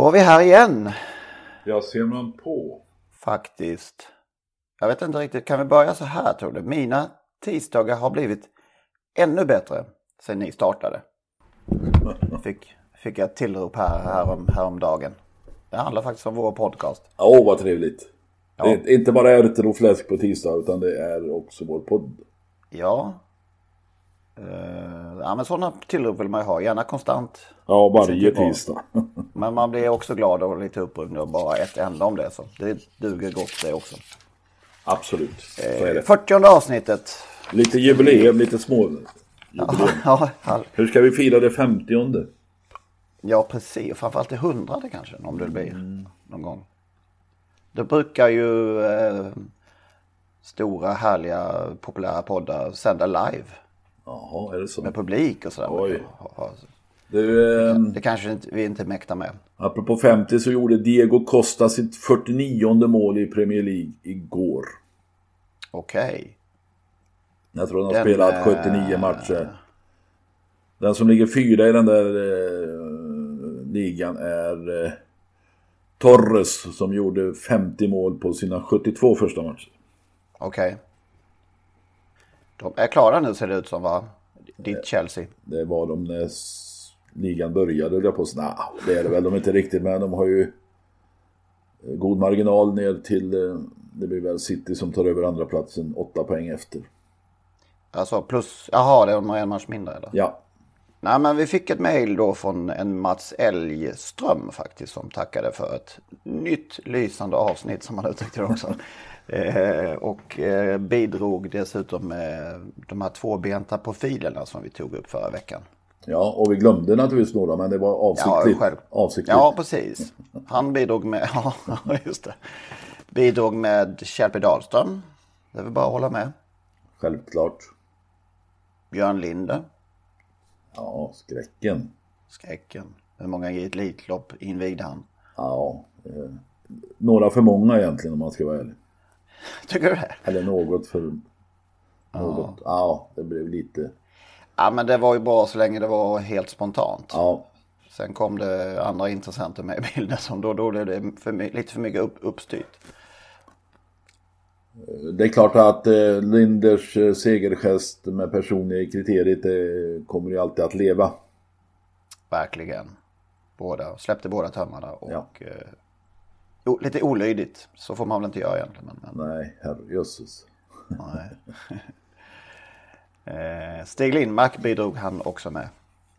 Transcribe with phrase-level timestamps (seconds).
[0.00, 0.90] Då är vi här igen
[1.64, 2.82] Ja, ser man på.
[3.24, 4.08] faktiskt.
[4.80, 6.62] Jag vet inte riktigt, kan vi börja så här tror du?
[6.62, 7.10] Mina
[7.44, 8.48] tisdagar har blivit
[9.18, 9.84] ännu bättre
[10.22, 11.02] sen ni startade.
[12.42, 15.12] Fick, fick jag ett tillrop här, härom, häromdagen.
[15.70, 17.02] Det handlar faktiskt om vår podcast.
[17.18, 18.08] Åh, vad trevligt.
[18.56, 22.20] Det är inte bara ärtor och fläsk på tisdag, utan det är också vår podd.
[22.70, 23.14] Ja.
[24.40, 27.46] Eh, ja men sådana tillrop vill man ju ha, gärna konstant.
[27.66, 28.82] Ja, varje tisdag.
[29.32, 32.30] Men man blir också glad och lite upprymd av bara ett enda om det.
[32.30, 33.96] Så det duger gott det också.
[34.84, 36.02] Absolut, så är det.
[36.02, 37.22] 40 avsnittet.
[37.52, 38.82] Lite jubileum, lite små
[39.50, 39.88] jubileum.
[40.04, 42.26] Ja, ja, Hur ska vi fira det 50
[43.20, 43.98] Ja, precis.
[43.98, 46.64] Framförallt det hundrade kanske, om det blir någon gång.
[47.72, 49.26] Det brukar ju eh,
[50.42, 53.44] stora, härliga, populära poddar sända live
[54.10, 54.82] Jaha, är det så?
[54.82, 55.68] med publik och sådär.
[55.72, 56.02] Oj.
[57.08, 59.30] Du, eh, Det kanske inte, vi inte mäktar med.
[59.56, 64.64] apropå 50 så gjorde Diego Costa sitt 49 mål i Premier League igår.
[65.70, 66.36] Okej.
[67.52, 69.56] Jag tror han har Den, spelat eh, 79 matcher.
[70.78, 74.92] Den som ligger fyra i den där eh, ligan är eh,
[75.98, 79.70] Torres som gjorde 50 mål på sina 72 första matcher.
[80.38, 80.76] Okej.
[82.60, 84.04] De är klara nu ser det ut som va?
[84.56, 85.26] Ditt Chelsea.
[85.44, 86.28] Det var de när
[87.12, 88.42] ligan började, höll jag på säga.
[88.42, 92.74] Nah, det är det väl de inte riktigt, men de har ju eh, god marginal
[92.74, 93.58] ner till, eh,
[93.92, 96.82] det blir väl City som tar över andra platsen åtta poäng efter.
[97.90, 100.10] Alltså plus, jaha det är en match mindre eller?
[100.12, 100.40] Ja,
[101.02, 105.74] Nej men vi fick ett mejl då från en Mats Elgström faktiskt som tackade för
[105.74, 108.74] ett nytt lysande avsnitt som han uttryckte det också.
[109.26, 115.30] eh, och eh, bidrog dessutom med de här tvåbenta profilerna som vi tog upp förra
[115.30, 115.62] veckan.
[116.04, 118.58] ja, och vi glömde naturligtvis några, men det var avsiktligt.
[118.58, 118.76] själv.
[118.90, 119.28] avsiktligt.
[119.28, 120.12] Ja precis.
[120.46, 121.28] Han bidrog med,
[121.66, 122.34] ja just det.
[123.10, 125.02] Bidrog med Kjellby Dahlström.
[125.52, 126.32] Det är väl bara att hålla med.
[126.98, 127.58] Självklart.
[128.90, 129.62] Björn Linde.
[130.74, 131.92] Ja, skräcken.
[132.28, 132.94] Skräcken.
[133.18, 135.04] Hur många Elitlopp invigde han?
[135.36, 136.30] Ja, eh,
[136.98, 138.74] några för många egentligen om man ska vara ärlig.
[139.68, 140.14] Tycker du det?
[140.24, 141.12] Eller något för...
[142.12, 142.60] Något.
[142.64, 143.90] Ja, det blev lite...
[144.56, 147.10] Ja men det var ju bra så länge det var helt spontant.
[147.12, 147.44] Ja,
[147.90, 151.72] Sen kom det andra intressenter med i bilden som då, då blev det för, lite
[151.72, 152.78] för mycket upp, uppstyrt.
[155.12, 160.64] Det är klart att eh, Linders eh, segergest med personliga kriteriet eh, kommer ju alltid
[160.64, 161.12] att leva.
[162.30, 162.90] Verkligen.
[163.56, 165.26] Båda, släppte båda tömmarna och Ja.
[165.40, 165.66] eh,
[166.64, 167.68] o, lite olydigt.
[167.74, 169.00] Så får man väl inte göra egentligen.
[169.02, 170.46] Men, Nej, herrejösses.
[173.24, 175.68] eh, Stig Lindmark bidrog han också med.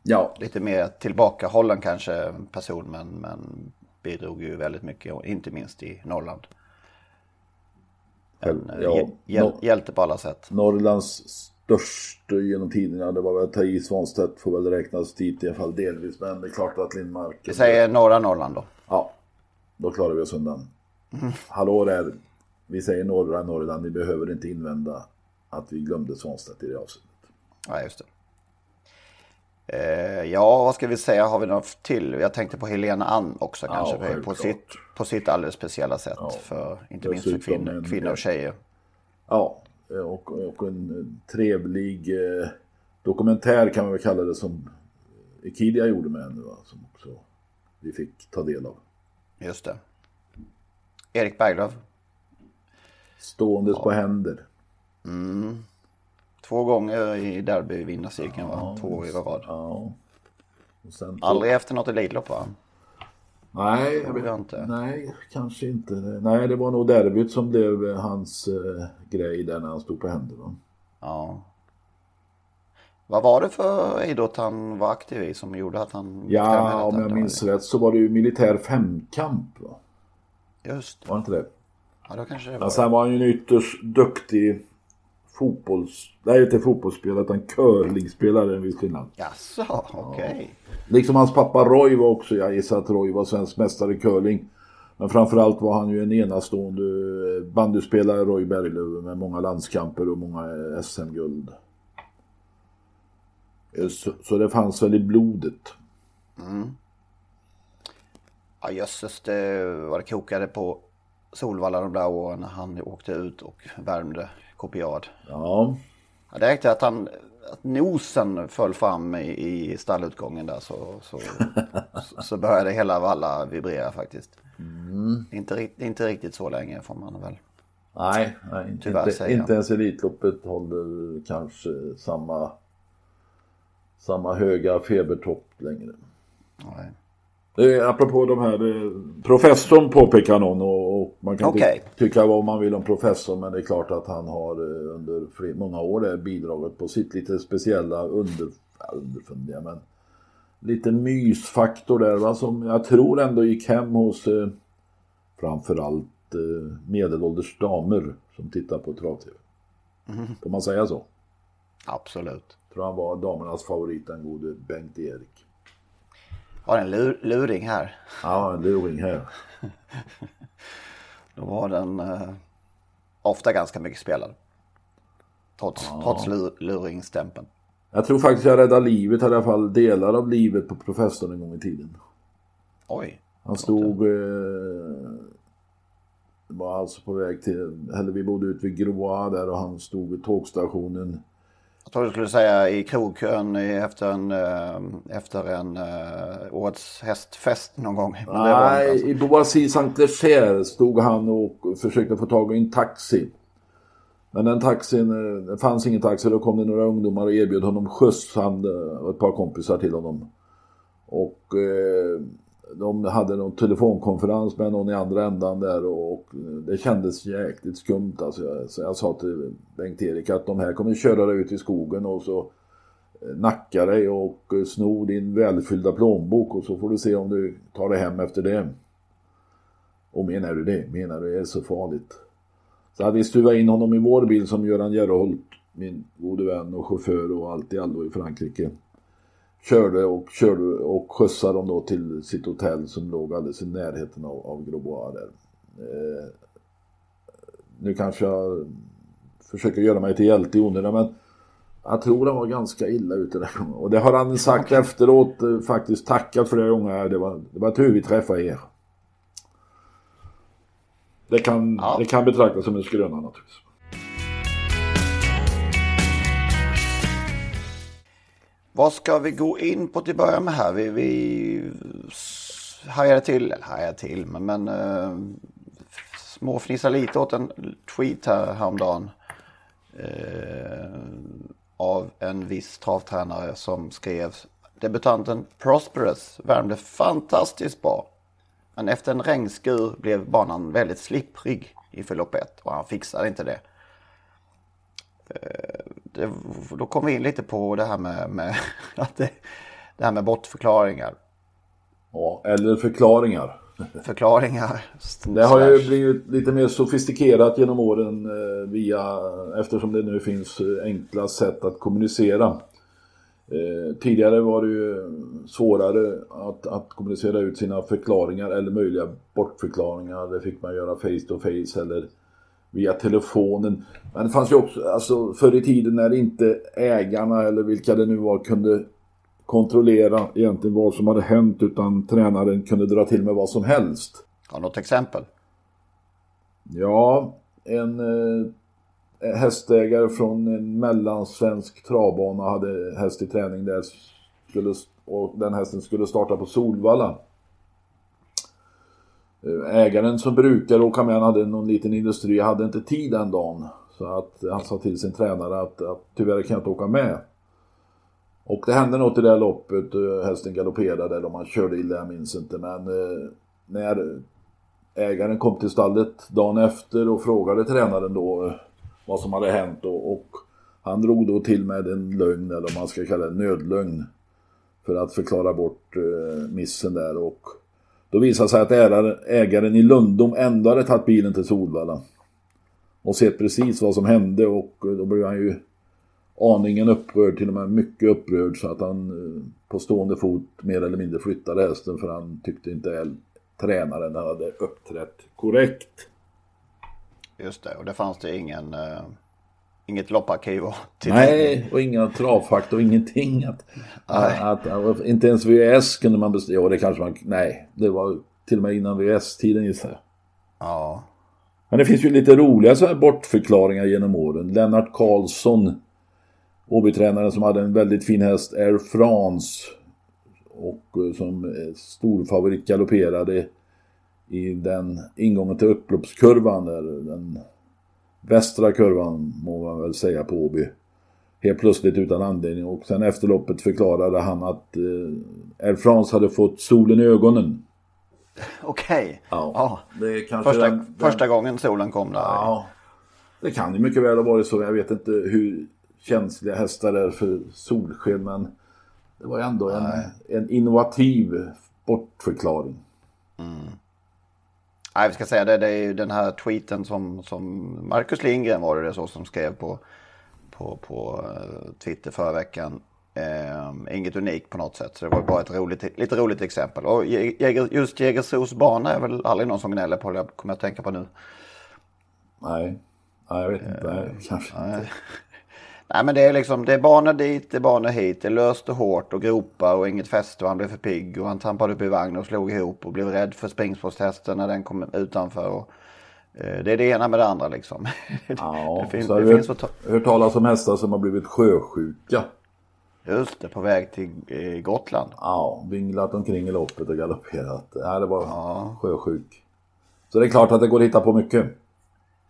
[0.03, 3.71] Ja, Lite mer tillbakahållen kanske person men, men
[4.03, 5.25] bidrog ju väldigt mycket.
[5.25, 6.47] Inte minst i Norrland.
[8.41, 9.07] Eh, ja.
[9.25, 10.47] hjäl- hjälte på alla sätt.
[10.51, 15.55] Norrlands största genom tiderna, det var väl Thai Svanstedt får väl räknas dit i alla
[15.57, 16.19] fall delvis.
[16.19, 17.39] Men det är klart att Lindmark...
[17.43, 18.63] Vi säger norra Norrland då.
[18.87, 19.11] Ja,
[19.77, 20.67] då klarar vi oss undan.
[21.47, 22.13] Hallå där,
[22.67, 25.05] vi säger norra Norrland, ni behöver inte invända
[25.49, 27.09] att vi glömde Svanstedt i det avseendet.
[27.67, 28.05] Ja, just det.
[29.73, 31.25] Eh, ja, vad ska vi säga?
[31.27, 32.13] Har vi något till?
[32.13, 33.97] Jag tänkte på Helena Ann också kanske.
[33.97, 34.37] på, självklart.
[34.37, 36.17] sitt, på sitt alldeles speciella sätt.
[36.41, 38.53] För, inte minst för kvinnor, en- kvinnor och tjejer.
[39.27, 39.61] Ja,
[40.05, 42.47] och, och en trevlig eh,
[43.03, 44.69] dokumentär kan man väl kalla det som
[45.43, 46.57] Ekidia gjorde med henne va?
[46.65, 47.09] Som också
[47.79, 48.75] vi fick ta del av.
[49.39, 49.77] Just det.
[51.13, 51.73] Erik Berglöf.
[53.17, 54.45] Ståendes på händer.
[56.41, 58.77] Två gånger i derbyvinnarcirkeln va?
[58.79, 59.41] Två år i rad.
[59.47, 59.91] Ja.
[60.89, 62.45] Sen Aldrig efter något Elitlopp va?
[63.51, 64.05] Nej,
[64.39, 64.65] inte.
[64.67, 65.93] nej, kanske inte.
[65.93, 70.07] Nej, det var nog derbyt som blev hans eh, grej där när han stod på
[70.07, 70.35] händer.
[70.35, 70.55] Va?
[70.99, 71.41] Ja.
[73.07, 76.25] Vad var det för idrott han var aktiv i som gjorde att han...
[76.27, 79.59] Ja, om jag minns rätt så var det ju militär femkamp.
[79.59, 79.75] Va?
[80.63, 81.45] Just Var det inte det?
[82.09, 82.59] Ja, då kanske det var.
[82.59, 84.65] Men sen var han ju en ytterst duktig
[85.31, 86.09] fotbolls...
[86.23, 89.07] Nej, inte fotbollsspelare utan curlingspelare en viss skillnad.
[89.15, 90.55] Jaså, okej.
[90.87, 94.49] Liksom hans pappa Roy var också, jag gissar att Roy var svensk mästare i curling.
[94.97, 96.81] Men framförallt var han ju en enastående
[97.41, 100.47] bandyspelare, Roy Berglöf, med många landskamper och många
[100.83, 101.49] SM-guld.
[103.71, 105.73] Eh, Så, så det fanns väl i blodet.
[108.61, 110.77] Ja jösses, det var det kokade på
[111.33, 114.29] Solvalla de där åren när han åkte ut och värmde
[114.61, 115.07] kopiad.
[115.27, 115.75] Ja,
[116.31, 117.09] Ja, det räckte att han
[117.51, 121.19] att nosen föll fram i, i stallutgången där så, så,
[122.03, 124.39] så, så började hela Valla vibrera faktiskt.
[125.31, 127.37] Inte, rikt- inte riktigt så länge får man väl.
[127.95, 129.31] nej, nej Tyvärr inte, jag.
[129.31, 132.51] inte ens Elitloppet håller kanske samma,
[133.97, 135.91] samma höga febertopp längre.
[136.57, 136.91] Nej.
[137.57, 138.53] Är, apropå de här,
[138.85, 138.91] eh,
[139.23, 141.81] professorn påpekar någon och, och man kan Okej.
[141.85, 144.95] ty- tycka vad man vill om professorn men det är klart att han har eh,
[144.95, 148.47] under många år bidragit på sitt lite speciella under,
[148.93, 149.77] underfundiga men
[150.59, 154.47] lite mysfaktor där va som jag tror ändå gick hem hos eh,
[155.39, 159.35] framförallt eh, medelålders damer som tittar på trav-tv.
[160.43, 161.03] Får man säga så?
[161.85, 162.57] Absolut.
[162.73, 165.45] Tror han var damernas favorit den gode Bengt-Erik.
[166.71, 167.95] Har en lur, luring här.
[168.23, 169.27] Ja, en luring här.
[171.35, 172.29] Då var den eh,
[173.21, 174.33] ofta ganska mycket spelad.
[175.59, 177.47] Trots, trots lur, luringstämpeln.
[177.91, 181.39] Jag tror faktiskt jag räddade livet, i alla fall delar av livet på professorn en
[181.39, 181.97] gång i tiden.
[182.87, 183.21] Oj.
[183.43, 184.07] Han stod...
[184.07, 185.11] Eh,
[186.47, 187.89] var alltså på väg till...
[187.93, 191.23] Eller vi bodde ute vid Groa där och han stod vid tågstationen.
[191.83, 197.77] Jag tror du skulle säga i krogkön efter en, eh, efter en uh, årets hästfest
[197.77, 198.15] någon gång.
[198.27, 199.07] Nej, alltså.
[199.07, 203.29] i Boissy Saint-Léger stod han och försökte få tag i en taxi.
[204.31, 206.29] Men den taxin, eh, det fanns ingen taxi.
[206.29, 208.35] Då kom det några ungdomar och erbjöd honom skjuts.
[208.35, 208.65] Han
[209.01, 210.31] och ett par kompisar till honom.
[211.05, 212.21] Och eh,
[212.75, 216.25] de hade någon telefonkonferens med någon i andra ändan där och, och
[216.67, 218.15] det kändes jäkligt skumt.
[218.17, 221.57] Alltså jag, så jag sa till Bengt-Erik att de här kommer köra dig ut i
[221.57, 222.51] skogen och så
[223.21, 227.29] eh, nacka dig och eh, sno din välfyllda plånbok och så får du se om
[227.29, 228.69] du tar dig hem efter det.
[230.11, 230.91] Och menar du det?
[230.91, 232.13] Menar du det är så farligt?
[232.97, 235.41] Så hade vi stuvat in honom i vår bil som Göran Gerholt,
[235.73, 238.69] min gode vän och chaufför och allt i allo i Frankrike.
[239.63, 244.25] Körde och körde och skjutsade dem då till sitt hotell som låg alldeles i närheten
[244.25, 245.29] av, av Grosbois där.
[245.79, 246.25] Eh,
[247.79, 248.67] nu kanske jag
[249.39, 251.15] försöker göra mig till hjälte i onödan men
[251.83, 253.49] jag tror han var ganska illa ute där.
[253.75, 257.09] Och det har han sagt efteråt eh, faktiskt tackat flera gånger.
[257.09, 258.59] Det var, det var tur vi träffade er.
[261.27, 261.95] Det kan, Ja.
[261.99, 263.57] det kan betraktas som en skröna naturligtvis.
[268.71, 270.73] Vad ska vi gå in på till att börja med här?
[270.73, 271.71] Vi, vi
[272.87, 275.19] hajade till, eller hajade till, men, men eh, uh,
[276.17, 279.09] småfnissade lite åt en tweet här häromdagen.
[279.99, 281.01] Uh,
[281.77, 284.35] av en viss travtränare som skrev
[284.79, 288.07] debutanten Prosperous värmde fantastiskt bra.
[288.75, 293.43] Men efter en regnskur blev banan väldigt slipprig i förlopp 1 och han fixade inte
[293.43, 293.59] det.
[295.29, 296.29] Eh, det.
[296.77, 298.55] Då kom vi in lite på det här med, med,
[298.95, 299.29] att det,
[299.97, 301.13] det här med bortförklaringar.
[302.13, 303.57] Ja, eller förklaringar.
[304.03, 304.85] Förklaringar.
[305.25, 309.19] Det har ju blivit lite mer sofistikerat genom åren eh, via,
[309.59, 312.59] eftersom det nu finns eh, enkla sätt att kommunicera.
[313.47, 314.95] Eh, tidigare var det ju
[315.47, 320.33] svårare att, att kommunicera ut sina förklaringar eller möjliga bortförklaringar.
[320.33, 322.05] Det fick man göra face to face eller
[322.71, 323.85] via telefonen.
[324.13, 328.05] Men det fanns ju också, alltså förr i tiden när inte ägarna eller vilka det
[328.05, 328.85] nu var kunde
[329.45, 334.25] kontrollera egentligen vad som hade hänt utan tränaren kunde dra till med vad som helst.
[334.47, 335.23] Har du något exempel?
[336.63, 343.81] Ja, en eh, hästägare från en mellansvensk travbana hade häst i träning där
[344.49, 344.73] skulle,
[345.05, 347.17] och den hästen skulle starta på Solvalla.
[349.43, 353.31] Eh, ägaren som brukar åka med, han hade någon liten industri, hade inte tid den
[353.31, 353.67] dagen.
[353.97, 357.17] Så att han sa till sin tränare att, att tyvärr kan jag inte åka med.
[358.43, 361.77] Och det hände något i det här loppet, eh, hästen galopperade eller om han körde
[361.77, 362.57] illa, jag minns inte.
[362.57, 363.29] Men eh,
[363.65, 364.21] när
[364.95, 368.53] ägaren kom till stallet dagen efter och frågade tränaren då eh,
[369.05, 370.27] vad som hade hänt och, och
[370.81, 374.05] Han drog då till med en lögn, eller om man ska kalla det nödlögn.
[374.85, 377.60] För att förklara bort eh, missen där och
[378.11, 378.71] då visade sig att
[379.27, 382.01] ägaren i Lundom ändå hade tagit bilen till Solvalla.
[383.01, 385.55] Och sett precis vad som hände och eh, då blev han ju
[386.39, 390.81] aningen upprörd, till och med mycket upprörd så att han eh, på stående fot mer
[390.81, 393.11] eller mindre flyttade hästen för han tyckte inte
[393.57, 396.07] tränaren hade uppträtt korrekt.
[397.37, 399.01] Just det, och det fanns det ingen, eh,
[399.85, 400.61] inget lopparkiv
[400.99, 403.45] till Nej, och inga travfakta och ingenting.
[403.45, 403.65] Att,
[404.05, 408.19] att, att, inte ens VS kunde man bestämma, ja det kanske man, nej, det var
[408.47, 409.99] till och med innan VS-tiden gissar jag.
[410.59, 411.03] Ja.
[411.69, 414.53] Men det finns ju lite roliga så här bortförklaringar genom åren.
[414.53, 415.81] Lennart Karlsson
[416.71, 419.67] Åbytränaren som hade en väldigt fin häst, Air France.
[420.49, 423.47] Och eh, som storfavorit galopperade
[424.29, 426.81] i den ingången till upploppskurvan där.
[426.81, 427.39] Den
[428.21, 430.69] västra kurvan må man väl säga på Åby.
[431.39, 436.29] Helt plötsligt utan anledning och sen efter loppet förklarade han att eh, Air France hade
[436.29, 437.63] fått solen i ögonen.
[438.63, 439.03] Okej.
[439.03, 439.17] Okay.
[439.29, 439.79] Ja.
[440.29, 440.43] ja.
[440.43, 442.19] Första, den, första gången solen kom där.
[442.19, 442.65] Ja.
[443.41, 444.61] Det kan ju mycket väl ha varit så.
[444.61, 445.67] Jag vet inte hur
[445.99, 448.47] känsliga hästar är för solsken men
[449.17, 449.85] det var ändå en,
[450.29, 451.49] en innovativ
[451.85, 452.75] bortförklaring.
[453.37, 453.67] Mm.
[454.95, 458.61] Nej, vi ska säga det, det är ju den här tweeten som, som Marcus Lindgren
[458.61, 459.79] var det så som skrev på,
[460.51, 462.81] på, på uh, Twitter förra veckan.
[463.17, 466.85] Uh, inget unikt på något sätt, så det var bara ett roligt, lite roligt exempel.
[466.85, 467.05] Och
[467.71, 470.81] just Jägersros bana är väl aldrig någon som gnäller på, det kommer jag att tänka
[470.81, 471.05] på nu.
[472.39, 472.79] Nej,
[473.29, 473.93] nej jag vet inte.
[473.93, 474.79] Nej, kanske nej.
[474.79, 474.89] inte.
[475.93, 478.21] Nej men det är liksom, det är banor dit, det är banor hit.
[478.21, 481.21] Det är löst och hårt och gropar och inget fäste och han blev för pigg
[481.21, 484.47] och han trampade upp i vagn och slog ihop och blev rädd för springspårshästen när
[484.47, 485.49] den kom utanför.
[485.49, 485.69] Och,
[486.33, 487.87] eh, det är det ena med det andra liksom.
[488.27, 492.23] Ja, det, finns, så det finns hört, hört talas om hästar som har blivit sjösjuka.
[493.03, 495.11] Just det, på väg till eh, Gotland.
[495.17, 497.67] Ja, vinglat omkring i loppet och galopperat.
[497.73, 498.75] Ja, det var ja.
[498.81, 499.43] sjösjuk.
[500.09, 501.45] Så det är klart att det går att hitta på mycket.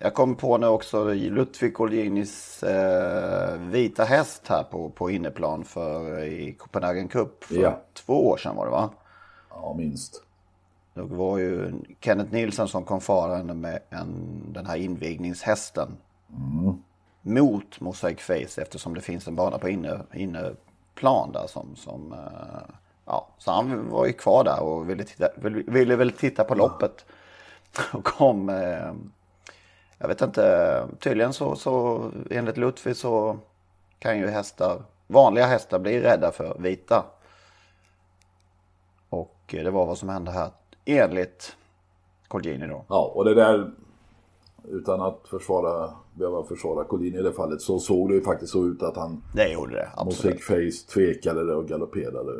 [0.04, 6.24] Jag kom på nu också Ludvig Olginis eh, vita häst här på, på inneplan för,
[6.24, 7.82] i Copenhagen Cup för ja.
[7.94, 8.90] två år sedan var det va?
[9.50, 10.24] Ja, minst.
[10.94, 15.98] Det var ju Kenneth Nilsson som kom farande med en, den här invigningshästen.
[16.36, 16.76] Mm.
[17.22, 22.74] Mot Mosaic Face eftersom det finns en bana på inne, inneplan där som, som eh,
[23.06, 26.56] ja, så han var ju kvar där och ville, titta, ville, ville väl titta på
[26.56, 27.06] loppet.
[27.94, 28.94] Och kom eh,
[30.02, 33.38] jag vet inte, tydligen så, så enligt Lutfi så
[34.00, 37.06] kan ju hästar, vanliga hästar bli rädda för vita.
[39.10, 40.50] Och det var vad som hände här
[40.86, 41.56] enligt
[42.28, 42.86] Colgjini då.
[42.88, 43.72] Ja, och det där
[44.70, 48.66] utan att försvara, behöva försvara Collini i det fallet så såg det ju faktiskt så
[48.66, 50.42] ut att han Det gjorde det, absolut.
[50.42, 52.32] Face tvekade och galopperade.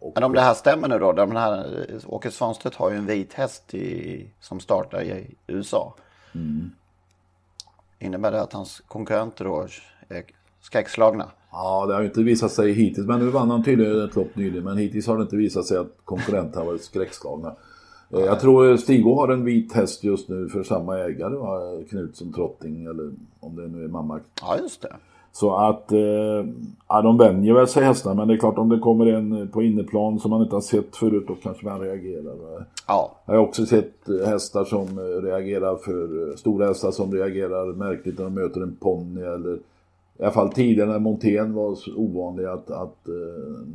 [0.00, 0.12] Och...
[0.14, 1.66] Men om det här stämmer nu då, den här
[2.06, 5.94] Åke Svanstedt har ju en vit häst i, som startar i USA.
[6.34, 6.70] Mm.
[7.98, 9.66] Innebär det att hans konkurrenter då
[10.08, 10.24] är
[10.60, 11.30] skräckslagna?
[11.50, 13.06] Ja, det har ju inte visat sig hittills.
[13.06, 14.64] Men nu vann han tydligen ett lopp nyligen.
[14.64, 17.56] Men hittills har det inte visat sig att konkurrenter har varit skräckslagna.
[18.10, 21.60] Eh, jag tror Stigo har en vit häst just nu för samma ägare, va?
[21.90, 24.20] Knutsson Trotting eller om det nu är mamma.
[24.40, 24.96] Ja, just det.
[25.32, 26.46] Så att, eh,
[26.88, 29.62] ja, de vänjer väl sig hästarna men det är klart om det kommer en på
[29.62, 32.66] inneplan som man inte har sett förut då kanske man reagerar.
[32.88, 33.12] Ja.
[33.26, 37.72] Jag har också sett eh, hästar som eh, reagerar för, eh, stora hästar som reagerar
[37.72, 39.54] märkligt när de möter en ponny eller
[40.18, 42.96] i alla fall tidigare när montén var ovanlig att, att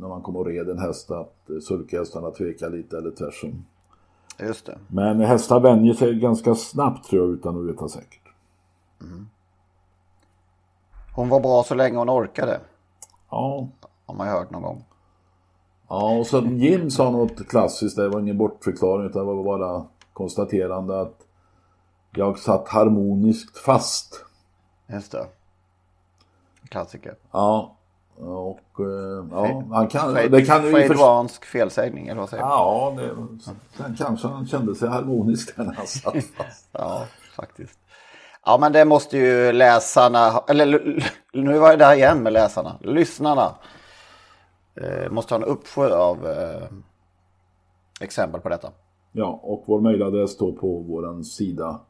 [0.00, 3.64] när man kom och red en häst att sulkhästarna tvekar lite eller tvärsom.
[4.40, 4.78] Just det.
[4.88, 8.28] Men hästar vänjer sig ganska snabbt tror jag utan att veta säkert.
[9.00, 9.26] Mm.
[11.18, 12.60] Hon var bra så länge hon orkade.
[13.30, 13.68] Ja.
[14.06, 14.84] Har man hört någon gång.
[15.88, 19.84] Ja, och så Jim sa något klassiskt, det var ingen bortförklaring utan det var bara
[20.12, 21.16] konstaterande att
[22.14, 24.24] jag satt harmoniskt fast.
[24.86, 25.26] Just det.
[26.68, 27.14] Klassiker.
[27.30, 27.76] Ja.
[28.16, 30.14] Och uh, ja, han kan...
[30.14, 31.44] Fred, det kan ju för...
[31.44, 32.52] felsägning eller vad säger man?
[32.52, 36.68] Ja, det, kanske han kände sig harmonisk när han satt fast.
[36.72, 37.06] ja,
[37.36, 37.78] faktiskt.
[38.48, 41.00] Ja, men det måste ju läsarna, eller
[41.32, 43.54] nu var det där igen med läsarna, lyssnarna.
[44.74, 46.68] Eh, måste ha en uppsjö av eh,
[48.00, 48.70] exempel på detta.
[49.12, 51.80] Ja, och vår mejladress står på vår sida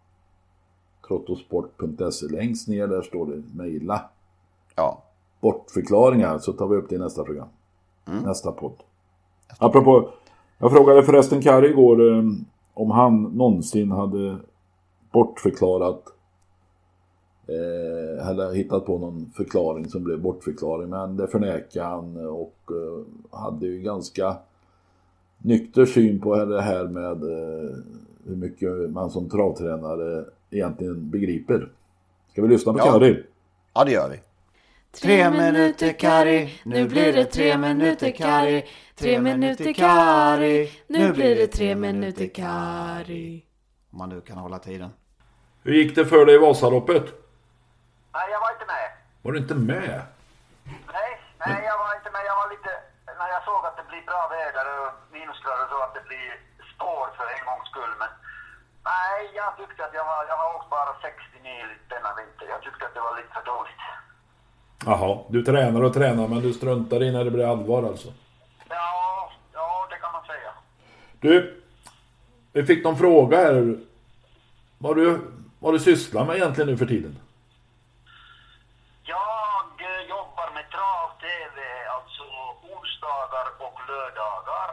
[1.09, 2.27] trottosport.se.
[2.27, 4.11] Längst ner där står det mejla.
[4.75, 5.03] Ja.
[5.41, 7.49] Bortförklaringar så tar vi upp det i nästa program.
[8.07, 8.23] Mm.
[8.23, 8.77] Nästa podd.
[9.59, 10.11] Apropå,
[10.59, 12.23] jag frågade förresten Kari igår eh,
[12.75, 14.37] om han någonsin hade
[15.13, 16.15] bortförklarat
[17.49, 20.91] eh, eller hittat på någon förklaring som blev bortförklaring.
[20.91, 24.37] Men det förnekade han och eh, hade ju ganska
[25.39, 27.71] nykter syn på det här med eh,
[28.25, 31.69] hur mycket man som travtränare egentligen begriper.
[32.33, 32.93] Ska vi lyssna på Ja.
[32.93, 33.23] Kari?
[33.75, 34.21] Ja, det gör vi.
[34.91, 38.65] Tre minuter Kari, nu blir det tre minuter Kari.
[38.95, 43.45] Tre minuter Kari, nu blir det tre minuter Kari.
[43.91, 44.91] Om man nu kan hålla tiden.
[45.63, 47.05] Hur gick det för dig i Vasaloppet?
[48.19, 48.87] Nej, jag var inte med.
[49.23, 49.97] Var du inte med?
[50.97, 51.11] Nej,
[51.43, 52.23] nej, jag var inte med.
[52.31, 52.73] Jag var lite...
[53.21, 56.31] När jag såg att det blir bra väder och minusgrader så att det blir
[56.73, 57.95] spår för en gångs skull.
[58.03, 58.11] Men
[58.93, 60.21] nej, jag tyckte att jag var...
[60.31, 62.47] Jag har åkt bara 60 mil denna vinter.
[62.55, 63.83] Jag tyckte att det var lite för dåligt.
[64.91, 68.09] Jaha, du tränar och tränar men du struntar i när det blir allvar alltså.
[68.69, 70.51] Ja, ja, det kan man säga.
[71.25, 71.35] Du,
[72.53, 73.77] vi fick någon fråga här.
[74.79, 75.07] Vad du,
[75.59, 77.15] vad du sysslar med egentligen nu för tiden?
[79.17, 81.57] Jag eh, jobbar med trav-tv,
[81.97, 82.25] alltså
[82.73, 84.73] onsdagar och lördagar.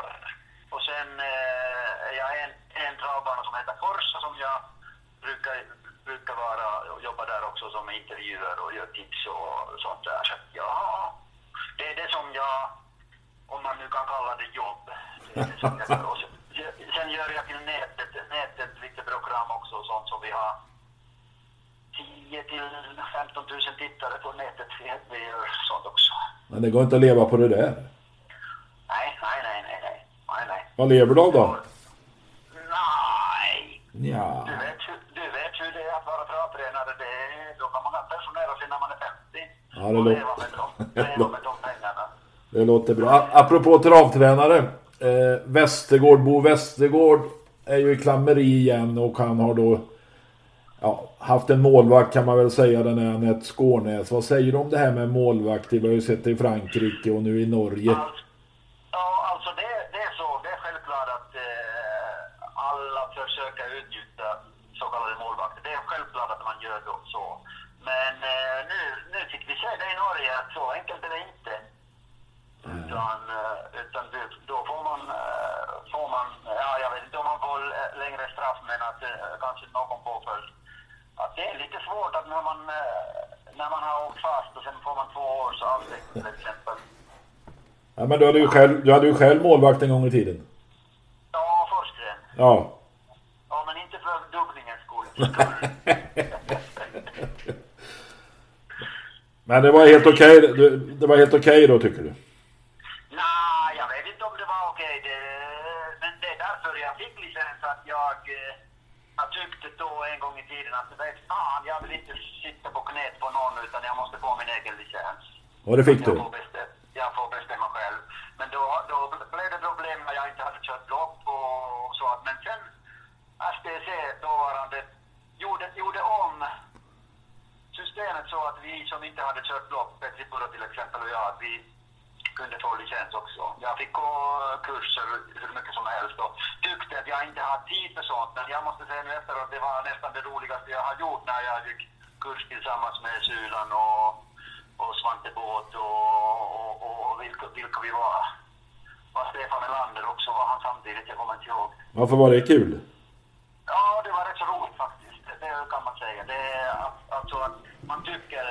[0.73, 2.53] Och sen eh, är jag en,
[2.85, 4.57] en travbana som heter Forsa som jag
[5.23, 5.55] brukar,
[6.05, 10.21] brukar vara och jobba där också som intervjuer och gör tips och sånt där.
[10.29, 10.73] Så ja,
[11.77, 12.57] det är det som jag,
[13.53, 14.83] om man nu kan kalla det jobb.
[15.33, 16.05] Det är det som jag gör.
[16.11, 16.17] Och
[16.95, 20.51] sen, gör jag till nätet, nätet lite program också och sånt som vi har
[22.29, 22.65] 10 till
[23.19, 24.69] 15 000 tittare på nätet.
[25.11, 26.13] Vi, gör sånt också.
[26.51, 27.71] Men det går inte att leva på det där.
[28.93, 29.97] Nej, nej, nej, nej, nej.
[30.27, 30.61] nej, nej.
[30.75, 31.57] Vad lever du av då?
[32.69, 34.47] Nej, Ja.
[39.85, 42.01] Ja, det låter- leva med, dem, leva med de pengarna.
[42.49, 43.29] Det låter bra.
[43.31, 44.57] Apropå travtränare.
[44.99, 47.19] Eh, Västergård, Bo Västergård
[47.65, 49.79] är ju i klammeri igen och han har då
[50.81, 54.11] ja, haft en målvakt kan man väl säga, den är Anette Skårnäs.
[54.11, 55.79] Vad säger du om det här med målvakter?
[55.79, 57.91] Vi har ju sett det i Frankrike och nu i Norge.
[57.95, 58.23] Alltså,
[58.91, 60.27] ja, alltså det, det är så.
[60.43, 62.17] Det är självklart att eh,
[62.71, 64.27] alla försöker utnyttja
[64.79, 65.61] så kallade målvakter.
[65.67, 67.23] Det är självklart att man gör då så.
[67.89, 68.44] Men eh,
[69.81, 71.53] det i Norge så enkelt är det inte.
[72.79, 74.03] Utan, eh, utan
[74.51, 76.27] då får man, eh, får man,
[76.63, 80.01] ja jag vet inte om man får eh, längre straff men att eh, kanske någon
[80.09, 80.47] påföljd.
[81.23, 83.21] Att det är lite svårt att när man, eh,
[83.59, 86.77] när man har åkt fast och sen får man två års avstängning till exempel.
[87.95, 90.47] Ja, men du hade ju själv, du hade ju själv målvakt en gång i tiden.
[91.31, 92.17] Ja, Forsgren.
[92.37, 92.53] Ja.
[93.49, 95.07] Ja, men inte för dubblingens skull.
[99.49, 100.35] Men det var helt okej.
[100.41, 102.13] Du- Det var helt okej då tycker du?
[103.21, 104.95] Nej, jag vet inte om det var okej.
[105.07, 105.17] Det,
[106.01, 108.53] men det är därför jag fick licens att jag, eh,
[109.19, 112.13] jag tyckte då en gång i tiden att vet fan, jag vill inte
[112.45, 115.23] sitta på knät på någon utan jag måste få min egen licens.
[115.67, 116.11] Och det fick du?
[116.11, 117.99] Jag får, bestämma, jag får bestämma själv.
[118.39, 118.97] Men då, då
[119.35, 122.05] blev det problem när jag inte hade kört lopp och så.
[122.13, 122.61] att- Men sen
[123.55, 123.87] STC
[124.27, 124.79] dåvarande
[125.43, 126.33] gjorde, gjorde om
[127.79, 131.25] systemet så att vi som inte hade kört lopp, Petri Puro till exempel och jag,
[131.31, 131.53] att vi
[132.39, 133.43] kunde få licens också.
[133.65, 134.11] Jag fick gå
[134.69, 135.07] kurser
[135.41, 136.33] hur mycket som helst och
[136.67, 138.31] tyckte att jag inte har tid för sånt.
[138.35, 141.41] Men jag måste säga nu efteråt, det var nästan det roligaste jag har gjort när
[141.49, 141.81] jag gick
[142.25, 144.07] kurs tillsammans med Sylan och,
[144.83, 148.19] och Svante Båth och, och, och vilka, vilka vi var.
[149.15, 151.69] Var Stefan Melander också var han samtidigt, jag kommer inte ihåg.
[151.99, 152.71] Varför var det kul?
[153.65, 155.21] Ja, det var rätt så roligt faktiskt.
[155.41, 156.23] Det, kan man säga.
[156.31, 156.41] Det
[157.15, 158.45] alltså att man tycker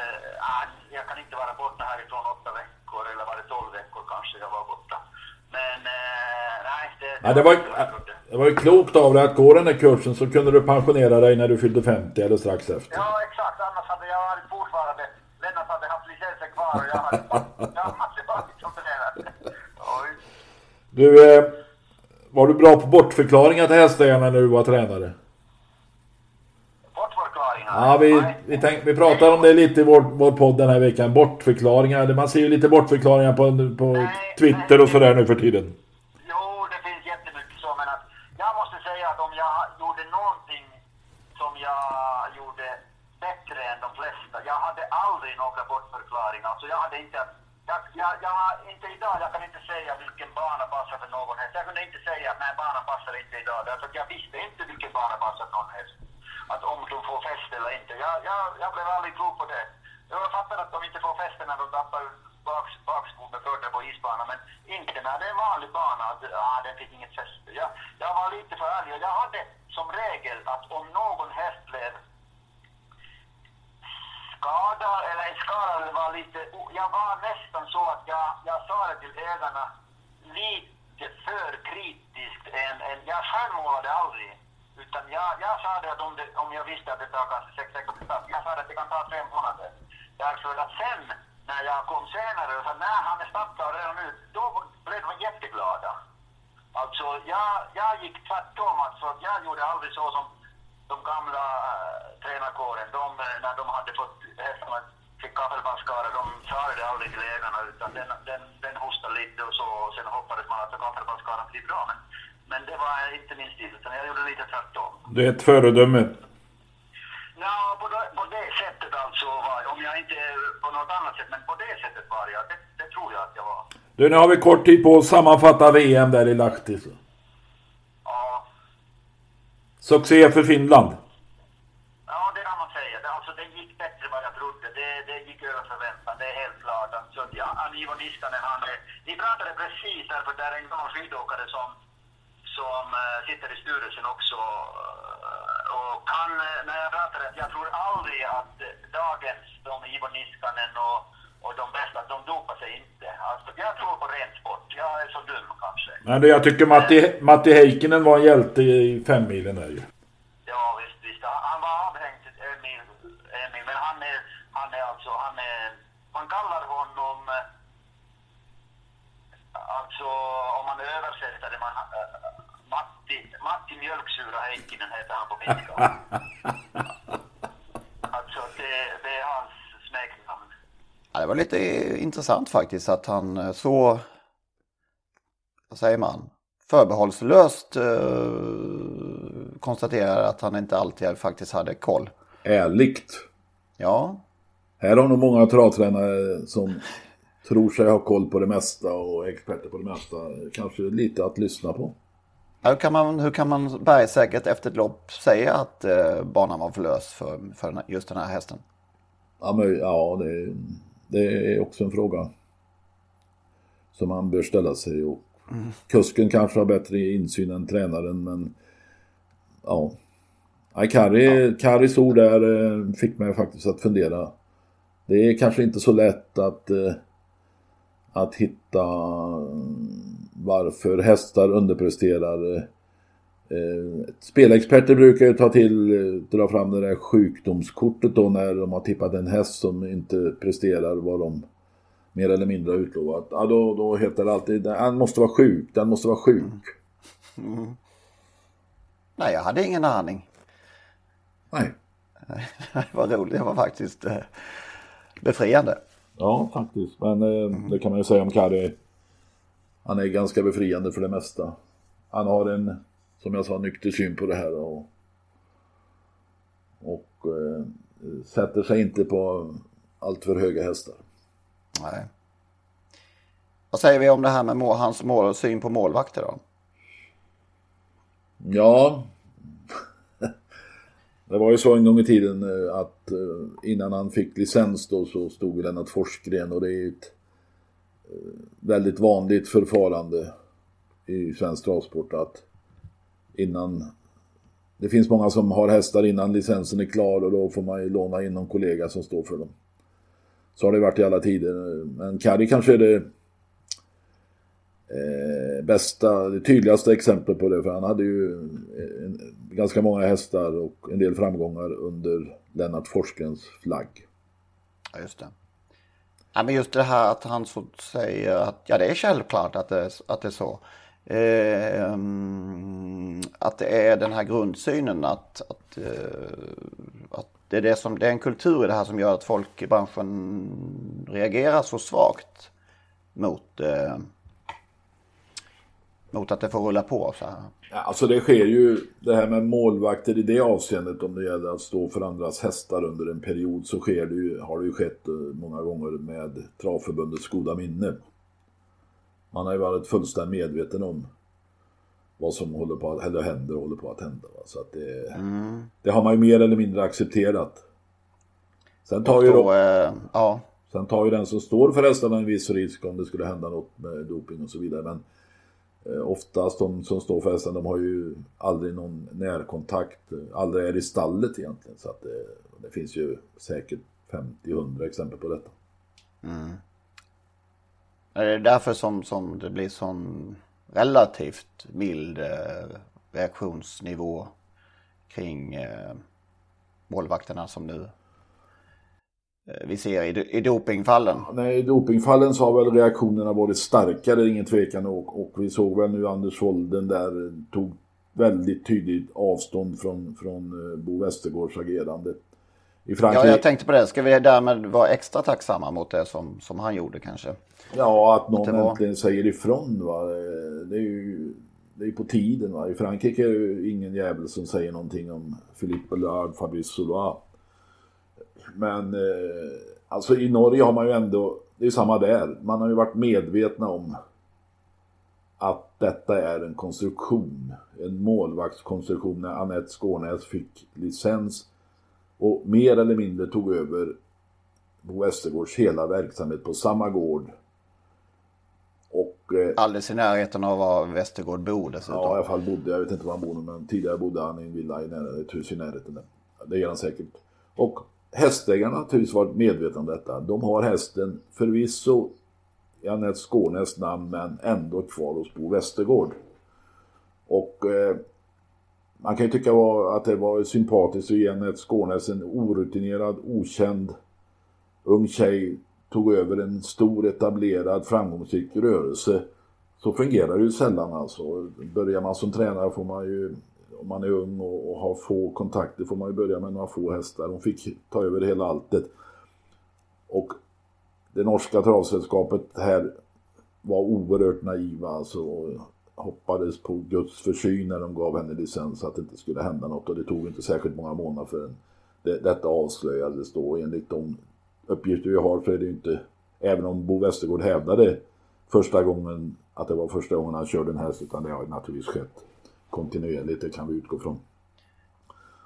[0.58, 4.38] att jag kan inte vara borta härifrån åtta veckor eller var det tolv veckor kanske
[4.44, 4.96] jag var borta.
[5.56, 8.12] Men eh, nej, det, Ja, det, var, trodde.
[8.30, 11.20] det var ju klokt av dig att gå den här kursen så kunde du pensionera
[11.20, 12.96] dig när du fyllde 50 eller strax efter.
[12.96, 13.60] Ja, exakt.
[13.68, 15.02] Annars hade jag varit fortfarande...
[15.42, 17.22] Lennart hade haft licensen kvar och jag hade,
[17.78, 18.54] jag hade varit.
[20.02, 20.08] Oj.
[20.90, 21.44] Du, eh,
[22.30, 25.12] var du bra på bortförklaringar till hästägarna när du var tränare?
[27.84, 28.10] Ja, vi,
[28.50, 31.08] vi, tänk, vi pratar om det lite i vår, vår podd den här veckan.
[31.20, 32.02] Bortförklaringar.
[32.20, 33.44] Man ser ju lite bortförklaringar på,
[33.82, 34.08] på Nej,
[34.40, 35.64] Twitter och sådär nu för tiden.
[36.30, 36.42] Jo,
[36.72, 38.04] det finns jättemycket så, men att
[38.42, 40.64] jag måste säga att om jag gjorde någonting
[41.40, 41.82] som jag
[42.38, 42.66] gjorde
[43.26, 46.48] bättre än de flesta, jag hade aldrig några bortförklaringar.
[46.52, 47.20] Alltså jag hade inte,
[47.70, 48.36] jag, jag, jag
[48.72, 51.52] inte idag, jag kan inte säga vilken bana passar för någon häst.
[51.58, 54.62] Jag kunde inte säga att nej, banan passar inte idag, därför att jag visste inte
[54.72, 56.03] vilken bana passar för någon häst.
[56.48, 57.92] Att om de får fäste eller inte.
[57.94, 59.66] Jag, jag, jag blev aldrig klok på det.
[60.10, 62.02] Jag fattar att de inte får fäste när de tappar
[62.44, 64.40] bak, bakskon med fötter på isbanan, men
[64.76, 66.04] inte när det är en vanlig bana.
[66.04, 67.50] Att, ah, den fick inget fäste.
[67.60, 69.40] Jag, jag var lite för ärlig och jag hade
[69.76, 71.92] som regel att om någon häst blev
[74.36, 76.38] skadad eller skadad var lite,
[76.74, 79.72] jag var nästan så att jag, jag sa det till ägarna
[80.22, 82.46] lite för kritiskt.
[82.52, 84.43] Än, än, jag skärmålade aldrig.
[84.84, 87.52] Utan jag, jag sa det att om, det, om jag visste att det tar kanske
[87.56, 89.70] sex veckor till jag sa det att det kan ta tre månader.
[90.24, 91.02] Därför att sen
[91.50, 95.12] när jag kom senare och sa nej han är startklar redan nu, då blev de
[95.26, 95.90] jätteglada.
[96.72, 100.24] Alltså jag, jag gick tvärtom, alltså jag gjorde aldrig så som
[100.88, 104.78] de gamla äh, tränarkåren, de, eh, när de hade fått hästarna
[105.20, 109.54] fick kaffelbandskada, de sa det aldrig till ägarna utan den, den, den hostade lite och
[109.54, 111.84] så och sen hoppades man att kaffelbandskadan blir bra.
[111.88, 111.98] Men
[112.74, 114.92] det var inte min stil utan jag gjorde lite tvärtom.
[115.14, 116.02] Du är ett föredöme.
[117.44, 120.18] Ja, på det, på det sättet alltså, var, om jag inte
[120.62, 122.42] på något annat sätt, men på det sättet var jag.
[122.50, 123.62] Det, det tror jag att jag var.
[123.96, 126.76] Du, nu har vi kort tid på att sammanfatta VM där i Lahti.
[128.04, 128.46] Ja,
[129.90, 130.90] Succé för Finland.
[132.12, 132.96] ja det kan man säga.
[133.04, 134.66] Det, alltså, det gick bättre än vad jag trodde.
[134.78, 136.90] Det, det gick över förväntan, det är helt klart.
[137.00, 137.48] Alltså, ja,
[137.82, 138.60] Ivo Niskanen, han
[139.06, 141.68] Vi pratade precis därför det är en gammal skidåkare som,
[142.58, 144.38] som eh, sitter i styrelsen också.
[145.24, 148.56] Eh, och han, eh, när jag pratade, rätt, jag tror aldrig att
[149.00, 151.00] dagens de Ivo Niskanen och,
[151.44, 153.06] och de bästa, de dopar sig inte.
[153.30, 154.66] Alltså, jag tror på ren sport.
[154.82, 155.92] Jag är så dum kanske.
[156.04, 159.82] Men jag tycker Matti, Matti Heikkinen var en hjälte i femmilen där ju.
[160.52, 161.24] Ja, visst, visst.
[161.24, 162.82] Han han var avhängd en mil,
[163.42, 164.18] en mil, men han är,
[164.58, 165.62] han är alltså, han är,
[166.16, 167.46] man kallar honom, eh,
[169.78, 170.06] alltså
[170.58, 172.24] om man översätter det, man, äh,
[172.74, 173.18] Matti,
[174.04, 175.74] Mjölksura Heikkinen heter han på finska.
[178.00, 179.52] alltså det, det är hans
[179.88, 180.50] smeknamn.
[181.12, 181.58] Ja, det var lite
[182.02, 183.98] intressant faktiskt att han eh, så,
[185.68, 186.30] vad säger man,
[186.70, 188.32] förbehållslöst eh,
[189.60, 192.10] konstaterar att han inte alltid faktiskt hade koll.
[192.42, 193.12] Ärligt.
[193.76, 194.20] Ja,
[194.78, 196.80] Här har nog många travtränare som
[197.48, 200.16] tror sig ha koll på det mesta och är experter på det mesta.
[200.52, 201.94] Kanske lite att lyssna på.
[202.70, 206.70] Hur kan man, hur kan man bergsäkert efter ett lopp säga att eh, banan var
[206.70, 208.58] för lös för, för just den här hästen?
[209.40, 210.54] Ja, men, ja det,
[211.08, 212.30] det är också en fråga
[213.92, 215.04] som man bör ställa sig.
[215.04, 215.20] Och
[215.86, 218.54] Kusken kanske har bättre insyn än tränaren, men
[219.62, 219.92] ja.
[220.76, 224.30] Nej, Kari, Karis ord där eh, fick mig faktiskt att fundera.
[225.06, 226.92] Det är kanske inte så lätt att, eh,
[228.12, 228.84] att hitta
[229.52, 230.13] mm,
[230.44, 232.56] varför hästar underpresterar.
[233.48, 238.72] Eh, Spelexperter brukar ju ta till, eh, dra fram det där sjukdomskortet då när de
[238.72, 241.42] har tippat en häst som inte presterar vad de
[242.12, 243.26] mer eller mindre har utlovat.
[243.30, 246.62] Ja, då, då heter det alltid, den måste vara sjuk, den måste vara sjuk.
[249.16, 250.28] Nej, jag hade ingen aning.
[251.50, 251.74] Nej.
[252.72, 254.16] Det var roligt, det var faktiskt eh,
[255.20, 255.78] befriande.
[256.18, 257.00] Ja, faktiskt.
[257.00, 258.74] Men eh, det kan man ju säga om Kari.
[259.84, 261.52] Han är ganska befriande för det mesta.
[262.10, 262.84] Han har en,
[263.18, 264.88] som jag sa, nykter syn på det här och,
[266.80, 267.64] och eh,
[268.24, 269.54] sätter sig inte på
[269.98, 270.94] allt för höga hästar.
[271.80, 272.04] Nej.
[273.70, 276.38] Vad säger vi om det här med må- hans mål, syn på målvakter då?
[278.50, 279.04] Ja.
[281.28, 284.88] Det var ju så en gång i tiden eh, att eh, innan han fick licens
[284.88, 287.08] då så stod Lennart Forsgren och det är ett eh,
[288.60, 290.32] väldigt vanligt förfarande
[291.06, 292.42] i svensk travsport att
[293.34, 293.84] innan
[294.76, 297.88] det finns många som har hästar innan licensen är klar och då får man ju
[297.88, 299.48] låna in någon kollega som står för dem.
[300.54, 301.84] Så har det varit i alla tider.
[301.84, 302.94] Men Kari kanske är det
[304.88, 307.62] eh, bästa, det tydligaste exemplet på det.
[307.62, 312.88] För han hade ju eh, en, ganska många hästar och en del framgångar under Lennart
[312.88, 314.06] Forsgrens flagg.
[314.92, 315.26] Ja, just det.
[316.34, 319.68] Ja, men just det här att han så säger att ja, det är självklart att
[319.68, 320.58] det, är- att det är så.
[321.04, 321.92] Eh,
[323.38, 326.28] att det är den här grundsynen att, att, eh,
[327.10, 329.24] att det, är det, som, det är en kultur i det här som gör att
[329.24, 332.50] folk i branschen reagerar så svagt
[333.12, 333.96] mot, eh,
[336.10, 337.42] mot att det får rulla på så här.
[337.74, 341.60] Alltså det sker ju, det här med målvakter i det avseendet om det gäller att
[341.60, 345.08] stå för andras hästar under en period så sker det ju, har det ju skett
[345.08, 347.94] eh, många gånger med Travförbundets goda minne.
[349.30, 351.06] Man har ju varit fullständigt medveten om
[352.18, 354.28] vad som håller på att, eller händer och håller på att hända.
[354.34, 354.42] Va?
[354.46, 355.16] Så att det,
[355.82, 357.64] det har man ju mer eller mindre accepterat.
[358.84, 360.40] Sen tar ju Då, då, eh, ja,
[360.74, 363.48] Sen tar ju den som står för hästarna en viss risk om det skulle hända
[363.48, 364.82] något med doping och så vidare.
[364.82, 365.04] Men
[365.84, 370.66] Eh, oftast de som står för hästen, de har ju aldrig någon närkontakt, eh, aldrig
[370.68, 371.78] är i stallet egentligen.
[371.78, 372.24] Så att det,
[372.62, 375.50] det finns ju säkert 50-100 exempel på detta.
[376.22, 376.52] Mm.
[378.14, 380.36] Är det därför som, som det blir sån
[380.72, 382.66] relativt mild eh,
[383.12, 384.28] reaktionsnivå
[385.08, 385.94] kring eh,
[386.88, 387.88] målvakterna som nu
[389.66, 391.16] vi ser i, i dopingfallen?
[391.32, 394.86] Nej, i dopingfallen så har väl reaktionerna varit starkare, ingen tvekan.
[394.86, 397.72] Och, och vi såg väl nu Anders Holden där tog
[398.12, 402.14] väldigt tydligt avstånd från, från eh, Bo Westergårds agerande.
[402.84, 403.86] I Frankrike, Ja, jag tänkte på det.
[403.86, 407.28] Ska vi därmed vara extra tacksamma mot det som, som han gjorde kanske?
[407.76, 409.82] Ja, att någon var- äntligen säger ifrån.
[409.84, 410.04] Va?
[410.64, 411.32] Det är ju
[411.74, 412.52] det är på tiden.
[412.52, 412.68] Va?
[412.68, 417.16] I Frankrike är det ju ingen jävel som säger någonting om Philippe Lard, Fabrice Soulois.
[418.54, 419.00] Men eh,
[419.88, 422.38] alltså i Norge har man ju ändå, det är samma där.
[422.42, 423.96] Man har ju varit medvetna om
[425.38, 427.54] att detta är en konstruktion.
[427.80, 431.46] En målvaktskonstruktion när Anette Skånäs fick licens
[432.18, 433.96] och mer eller mindre tog över
[434.80, 437.30] Bo Westergårds hela verksamhet på samma gård.
[438.90, 442.00] Och eh, Alldeles i närheten av var Västergård bor dessutom.
[442.00, 444.38] Ja, i alla fall bodde, jag vet inte var han nu, men tidigare bodde han
[444.40, 445.94] i en villa i närheten, ett hus i närheten.
[445.94, 446.04] där.
[446.46, 447.06] Det är han säkert.
[447.54, 447.80] Och
[448.14, 450.20] hästägarna har naturligtvis varit medvetna om detta.
[450.20, 452.08] De har hästen förvisso
[452.80, 456.14] i Anette Skånes namn, men ändå kvar hos Bo Westergård.
[457.26, 457.96] Och eh,
[458.96, 463.16] man kan ju tycka var, att det var sympatiskt att ge Anette Skånes en orutinerad,
[463.24, 463.94] okänd
[464.84, 469.22] ung tjej tog över en stor etablerad framgångsrik rörelse.
[469.78, 471.50] Så fungerar det ju sällan alltså.
[471.74, 473.34] Börjar man som tränare får man ju,
[473.80, 476.66] om man är ung och, och har få kontakter, får man ju börja med några
[476.66, 477.28] få hästar.
[477.28, 478.84] Hon fick ta över hela alltet.
[480.08, 480.32] Och
[481.12, 482.92] det norska travsällskapet här
[483.62, 485.20] var oerhört naiva alltså.
[485.20, 485.50] Och
[485.94, 489.88] hoppades på Guds försyn när de gav henne licens att det inte skulle hända något.
[489.88, 491.56] Och det tog inte särskilt många månader förrän
[492.02, 493.56] det, detta avslöjades då.
[493.56, 494.16] Enligt de
[494.66, 496.00] uppgifter vi har så är det inte,
[496.40, 497.98] även om Bo Westergård hävdade
[498.48, 501.48] första gången att det var första gången han körde en häst utan det har ju
[501.48, 502.24] naturligtvis skett
[502.74, 504.18] kontinuerligt, det kan vi utgå från.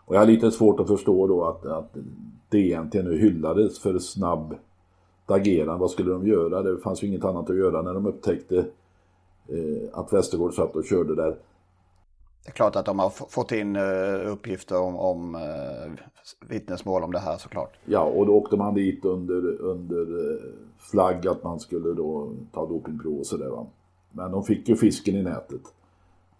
[0.04, 1.96] Och jag har lite svårt att förstå då att, att
[2.48, 4.54] DNT nu hyllades för snabbt
[5.26, 5.80] agerande.
[5.80, 6.62] Vad skulle de göra?
[6.62, 8.58] Det fanns ju inget annat att göra när de upptäckte
[9.48, 11.36] eh, att Westergård satt och körde där.
[12.44, 15.92] Det är klart att de har fått in eh, uppgifter om, om eh,
[16.48, 17.72] vittnesmål om det här såklart.
[17.84, 20.40] Ja, och då åkte man dit under, under eh,
[20.78, 23.66] flagg att man skulle då ta dopingprov och sådär.
[24.12, 25.62] Men de fick ju fisken i nätet.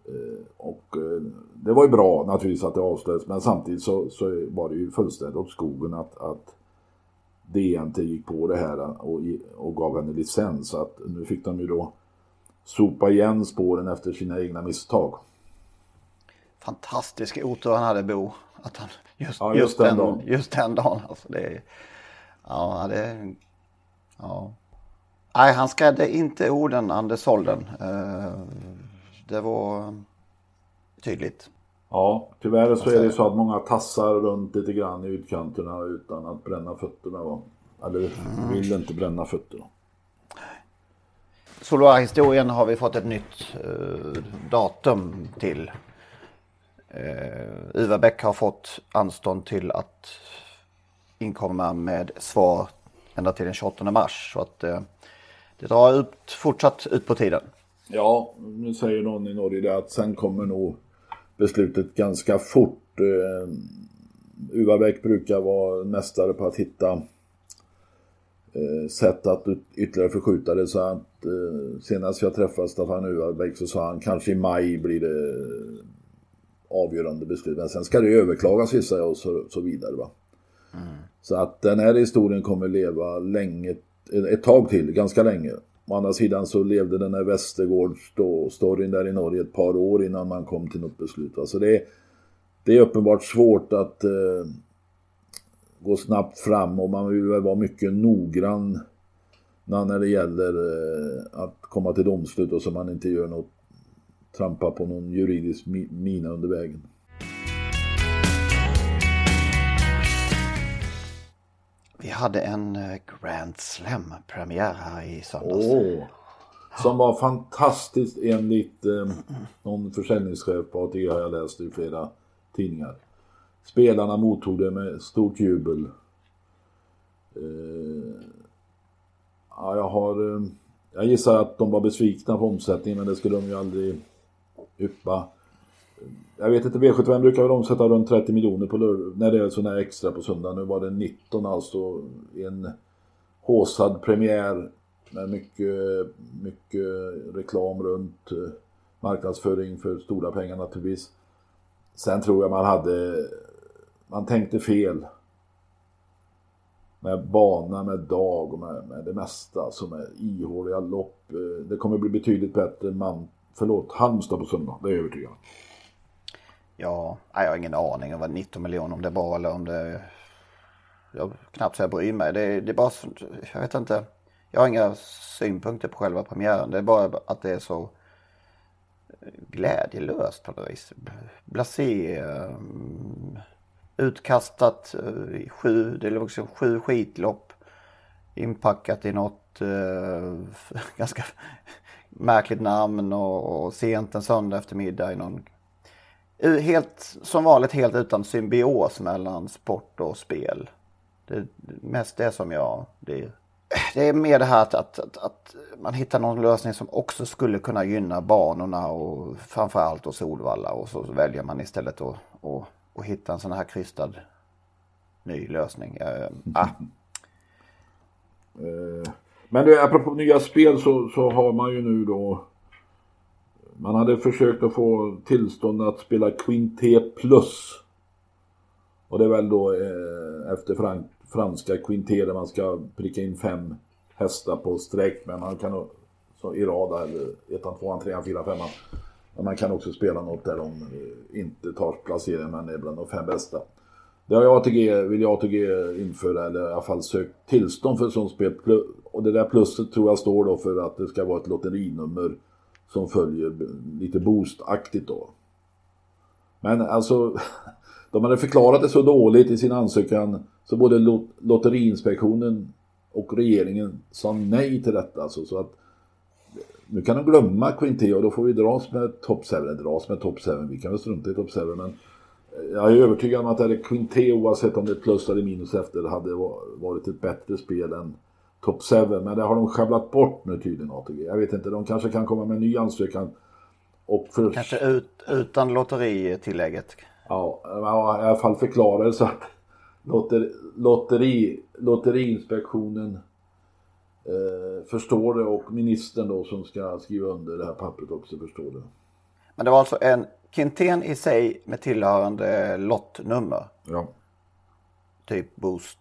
[0.08, 1.22] Eh, Och eh,
[1.54, 4.90] det var ju bra naturligtvis att det avslöjades men samtidigt så, så var det ju
[4.90, 6.54] fullständigt åt skogen att, att
[7.46, 9.20] DNT gick på det här och,
[9.56, 10.68] och gav henne licens.
[10.68, 11.92] Så att nu fick de ju då
[12.64, 15.18] sopa igen spåren efter sina egna misstag.
[16.58, 18.30] Fantastisk otur han hade Bo.
[18.62, 20.20] Att han, just, Ja, just, just den dagen.
[20.26, 21.00] just den dagen.
[21.08, 21.62] Alltså det,
[22.48, 23.34] ja, det,
[24.18, 24.50] ja.
[25.36, 27.66] Nej, han skrädde inte orden Anders Holden.
[27.80, 28.32] Eh,
[29.28, 29.94] det var
[31.02, 31.50] tydligt.
[31.90, 36.26] Ja, tyvärr så är det så att många tassar runt lite grann i utkanterna utan
[36.26, 37.24] att bränna fötterna.
[37.24, 37.40] Va?
[37.84, 38.10] Eller
[38.52, 39.64] vill inte bränna fötterna.
[41.60, 45.70] Solar-historien har vi fått ett nytt eh, datum till.
[46.94, 50.08] Uh, Uva Bäck har fått anstånd till att
[51.18, 52.68] inkomma med svar
[53.14, 54.30] ända till den 28 mars.
[54.32, 54.80] Så att eh,
[55.58, 57.42] det drar ut, fortsatt ut på tiden.
[57.90, 60.76] Ja, nu säger någon i Norge det att sen kommer nog
[61.36, 63.00] beslutet ganska fort.
[63.00, 63.48] Eh,
[64.52, 66.92] Uva Bäck brukar vara mästare på att hitta
[68.52, 70.66] eh, sätt att yt- ytterligare förskjuta det.
[70.66, 74.78] Så att eh, senast jag träffade Staffan Uva Bäck så sa han kanske i maj
[74.78, 75.34] blir det
[76.70, 77.58] avgörande beslut.
[77.58, 79.96] Men sen ska det överklagas gissar jag och så, så vidare.
[79.96, 80.10] Va?
[81.22, 83.76] Så att den här historien kommer leva länge,
[84.30, 85.52] ett tag till, ganska länge.
[85.88, 90.28] Å andra sidan så levde den här Västergårds-storyn där i Norge ett par år innan
[90.28, 91.36] man kom till något beslut.
[91.36, 91.46] va.
[91.46, 91.82] Så det är,
[92.64, 94.50] det är uppenbart svårt att eh,
[95.80, 98.80] gå snabbt fram och man vill väl vara mycket noggrann
[99.64, 103.50] när det gäller eh, att komma till domslut och så man inte gör något
[104.36, 106.82] trampa på någon juridisk mina under vägen.
[112.00, 115.66] Vi hade en eh, Grand Slam-premiär här i söndags.
[115.66, 116.04] Oh,
[116.82, 119.06] som var fantastiskt enligt eh,
[119.62, 122.08] någon försäljningschef på ATG har jag läst i flera
[122.56, 122.96] tidningar.
[123.64, 125.84] Spelarna mottog det med stort jubel.
[127.34, 128.22] Eh,
[129.50, 130.36] ja, jag har...
[130.36, 130.42] Eh,
[130.92, 134.00] jag gissar att de var besvikna på omsättningen men det skulle de ju aldrig
[134.78, 135.28] yppa.
[136.36, 139.50] Jag vet inte, V75 brukar väl omsätta runt 30 miljoner på lördag, när det är
[139.50, 140.52] sådana här extra på söndag.
[140.52, 142.02] Nu var det 19 alltså.
[142.34, 142.70] En
[143.40, 144.70] håsad premiär
[145.10, 146.06] med mycket,
[146.42, 146.86] mycket
[147.34, 148.52] reklam runt eh,
[149.00, 151.10] marknadsföring för stora pengar naturligtvis.
[151.94, 153.28] Sen tror jag man hade,
[154.06, 155.06] man tänkte fel.
[157.00, 161.20] Med bana, med dag och med, med det mesta alltså som är ihåliga lopp.
[161.30, 165.00] Eh, det kommer bli betydligt bättre än man, förlåt, Halmstad på söndag, det är jag
[165.00, 165.36] övertygad om.
[166.80, 169.64] Ja, jag har ingen aning om vad 19 miljoner om det är bra eller om
[169.64, 170.02] det...
[171.12, 172.32] Jag knappt så jag bryr mig.
[172.32, 172.90] Det, det är bara,
[173.52, 174.04] jag vet inte.
[174.50, 174.94] Jag har inga
[175.38, 176.70] synpunkter på själva premiären.
[176.70, 177.90] Det är bara att det är så
[179.08, 180.92] eh, glädjelöst på något vis.
[181.44, 183.38] Blasé, um,
[183.96, 187.52] utkastat uh, i sju, det är liksom sju skitlopp.
[188.34, 190.38] Inpackat i något uh,
[190.96, 191.24] ganska
[192.08, 195.44] märkligt namn och, och sent en söndag eftermiddag i någon
[196.40, 200.70] Helt som vanligt helt utan symbios mellan sport och spel.
[201.26, 201.46] Det är
[201.82, 202.86] mest det som jag...
[203.00, 203.32] Det,
[203.94, 207.26] det är mer det här att, att, att, att, man hittar någon lösning som också
[207.26, 212.66] skulle kunna gynna banorna och framförallt och Solvalla och så väljer man istället att och,
[212.92, 214.12] och hitta en sån här krystad
[215.22, 215.98] ny lösning.
[216.00, 216.68] Uh, ah.
[218.58, 219.12] Eh,
[219.48, 222.44] men du, apropå nya spel så, så har man ju nu då
[223.80, 227.80] man hade försökt att få tillstånd att spela Quinté plus.
[229.08, 233.36] Och det är väl då eh, efter frank, franska Quinté där man ska pricka in
[233.36, 233.74] fem
[234.14, 235.22] hästar på sträck.
[235.26, 235.86] Men man kan
[236.40, 238.68] så i rad eller ettan, tvåan, trean, fyra, femman.
[239.36, 242.96] Men man kan också spela något där de eh, inte tar placeringen men är bland
[242.96, 243.58] de fem bästa.
[244.26, 245.64] Det har ATG, vill jag ATG
[246.00, 248.54] införa eller i alla fall sökt tillstånd för ett sånt spel.
[249.04, 252.36] Och det där plusset tror jag står då för att det ska vara ett lotterinummer
[252.92, 253.52] som följer
[254.00, 255.28] lite boostaktigt då.
[256.60, 257.36] Men alltså,
[258.10, 262.72] de hade förklarat det så dåligt i sin ansökan så både lot Lotteriinspektionen
[263.12, 265.22] och regeringen sa nej till detta.
[265.22, 265.74] Alltså, så att
[266.86, 270.20] nu kan de glömma Quinté och då får vi dras med Top 7, dras med
[270.20, 273.46] Top 7, vi kan väl strunta i Top 7 men eh, jag är övertygad om
[273.46, 276.34] att det är Quinté oavsett om det är plus eller minus efter hade
[276.80, 278.14] varit ett bättre spel än
[278.68, 279.20] Top 7.
[279.20, 281.24] Men det har de sjabblat bort nu tydligen ATG.
[281.24, 283.30] Jag vet inte, de kanske kan komma med en ny ansökan.
[284.06, 284.52] Och för...
[284.52, 286.96] Kanske ut, utan lotteritillägget.
[287.28, 289.42] Ja, i alla fall förklara det så att
[290.02, 293.18] lotter, lotteri, Lotteriinspektionen
[294.24, 298.70] eh, förstår det och ministern då som ska skriva under det här pappret också förstår
[298.70, 298.82] det.
[299.54, 303.64] Men det var alltså en Quintén i sig med tillhörande lottnummer?
[303.84, 304.08] Ja.
[305.26, 305.98] Typ Boost?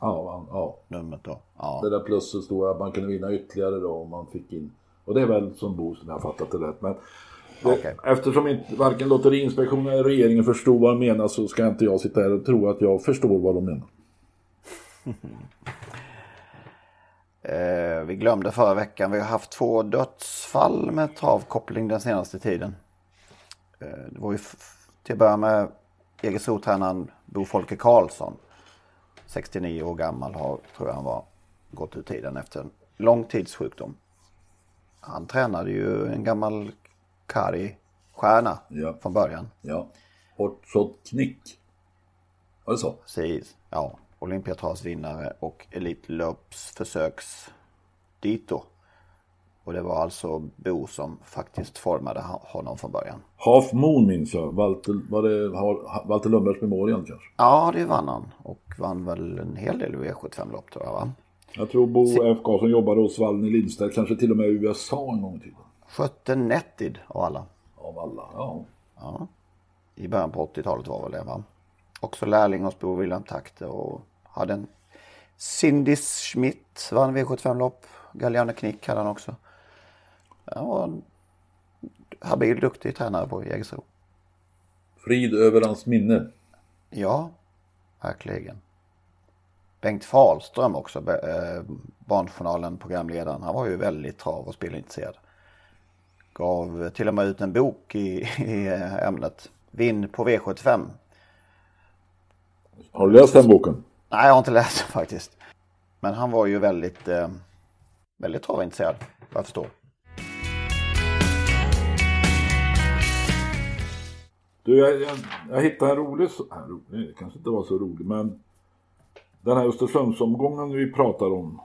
[0.00, 0.76] Ja, ja.
[0.88, 1.38] Numret då.
[1.58, 1.80] Ja.
[1.82, 4.72] Det där plusset stod att man kunde vinna ytterligare då om man fick in.
[5.04, 6.82] Och det är väl som Bo som jag har fattat det rätt.
[6.82, 6.94] Men
[7.62, 7.94] det, okay.
[8.04, 12.20] eftersom inte varken Lotteriinspektionen eller regeringen förstod vad de menar så ska inte jag sitta
[12.20, 13.86] här och tro att jag förstår vad de menar.
[18.00, 19.10] eh, vi glömde förra veckan.
[19.10, 22.76] Vi har haft två dödsfall med travkoppling den senaste tiden.
[23.78, 24.38] Eh, det var ju
[25.02, 25.68] till att börja med
[26.22, 28.36] Jägersro-tränaren Bo Folke Karlsson
[29.26, 31.24] 69 år gammal har, tror jag han var,
[31.76, 33.96] gått ur tiden efter en lång tids sjukdom.
[35.00, 36.72] Han tränade ju en gammal
[37.26, 38.94] Kari-stjärna ja.
[39.02, 39.50] från början.
[39.62, 39.86] Ja.
[40.36, 41.58] Hortzot Knick.
[42.64, 42.92] Var det så?
[42.92, 43.56] Precis.
[43.70, 43.98] Ja.
[44.18, 47.50] Olympiatravsvinnare och Elitlöpsförsöks
[48.20, 48.62] dito.
[49.64, 53.22] Och det var alltså Bo som faktiskt formade honom från början.
[53.36, 54.52] Half Moon minns jag.
[54.52, 55.48] Walter, var det
[56.08, 57.26] Walter Lundbergs Memorial kanske?
[57.36, 58.32] Ja, det vann han.
[58.42, 61.12] Och vann väl en hel del V75-lopp tror jag va?
[61.56, 62.38] Jag tror Bo Se F.
[62.44, 65.58] Karlsson jobbade hos Wallner Lindstedt, kanske till och med i USA en gång i tiden.
[65.88, 67.46] Skötte Nettid av alla.
[67.76, 68.64] Av alla, ja.
[68.96, 69.26] ja.
[69.94, 71.42] I början på 80-talet var väl det va?
[72.00, 74.66] Också lärling hos Bo William Takte och hade en
[75.36, 77.86] Cindy Schmidt vann V75-lopp.
[78.12, 79.36] Galliano Knick hade han också.
[80.44, 81.02] Han var en
[82.20, 83.84] habil, duktig tränare på Jägersro.
[84.96, 86.26] Frid över hans minne.
[86.90, 87.30] Ja,
[88.02, 88.60] verkligen.
[89.86, 91.62] Bengt Fahlström också, eh,
[91.98, 93.42] Barnjournalen, programledaren.
[93.42, 95.14] Han var ju väldigt trav och spelintresserad.
[96.32, 98.68] Gav till och med ut en bok i, i
[99.02, 99.50] ämnet.
[99.70, 100.86] Vinn på V75.
[102.92, 103.84] Har du läst den boken?
[104.08, 105.36] Nej, jag har inte läst den faktiskt.
[106.00, 107.28] Men han var ju väldigt, eh,
[108.18, 108.96] väldigt travintresserad,
[109.32, 109.66] vad jag förstår.
[114.62, 115.18] Du, jag, jag,
[115.50, 116.28] jag hittade en rolig,
[116.68, 118.42] rolig, det kanske inte var så rolig, men
[119.46, 121.60] den här Östersundsomgången vi pratar om.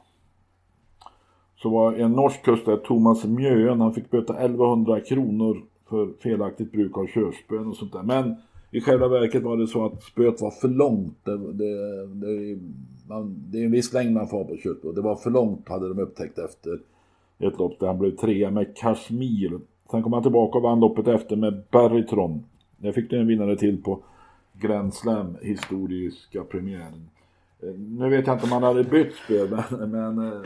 [1.55, 6.97] Så var en norsk kustare, Thomas Mjöen, han fick böta 1100 kronor för felaktigt bruk
[6.97, 8.03] av körspön och sånt där.
[8.03, 8.35] Men
[8.71, 11.17] i själva verket var det så att spöet var för långt.
[11.23, 12.59] Det, det, det,
[13.07, 14.91] man, det är en viss längd man får ha på körspö.
[14.91, 16.79] Det var för långt hade de upptäckt efter
[17.39, 19.59] ett lopp där han blev trea med Kashmir.
[19.91, 22.43] Sen kom han tillbaka och vann loppet efter med Barrytron.
[22.77, 23.99] Jag fick det en vinnare till på
[24.53, 27.09] Grand Slam historiska premiären.
[27.61, 29.47] Eh, nu vet jag inte om han hade bytt spö
[29.77, 30.41] men, men eh,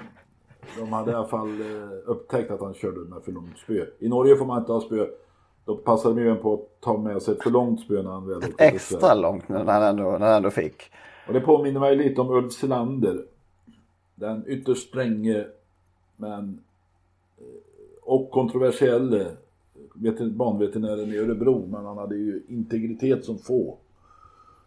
[0.80, 3.86] de hade i alla fall eh, upptäckt att han körde med för långt spö.
[4.00, 5.08] I Norge får man inte ha spö.
[5.66, 8.28] Då passade de ju på att ta med sig ett för långt spö när han
[8.28, 10.92] väl Ett extra långt när han, ändå, när han ändå fick.
[11.28, 13.26] Och det påminner mig lite om Ulf Selander.
[14.16, 15.46] Den ytterst stränge
[16.18, 16.60] men
[18.02, 19.28] och kontroversielle
[20.32, 21.68] banveterinären i Örebro.
[21.72, 23.78] Men han hade ju integritet som få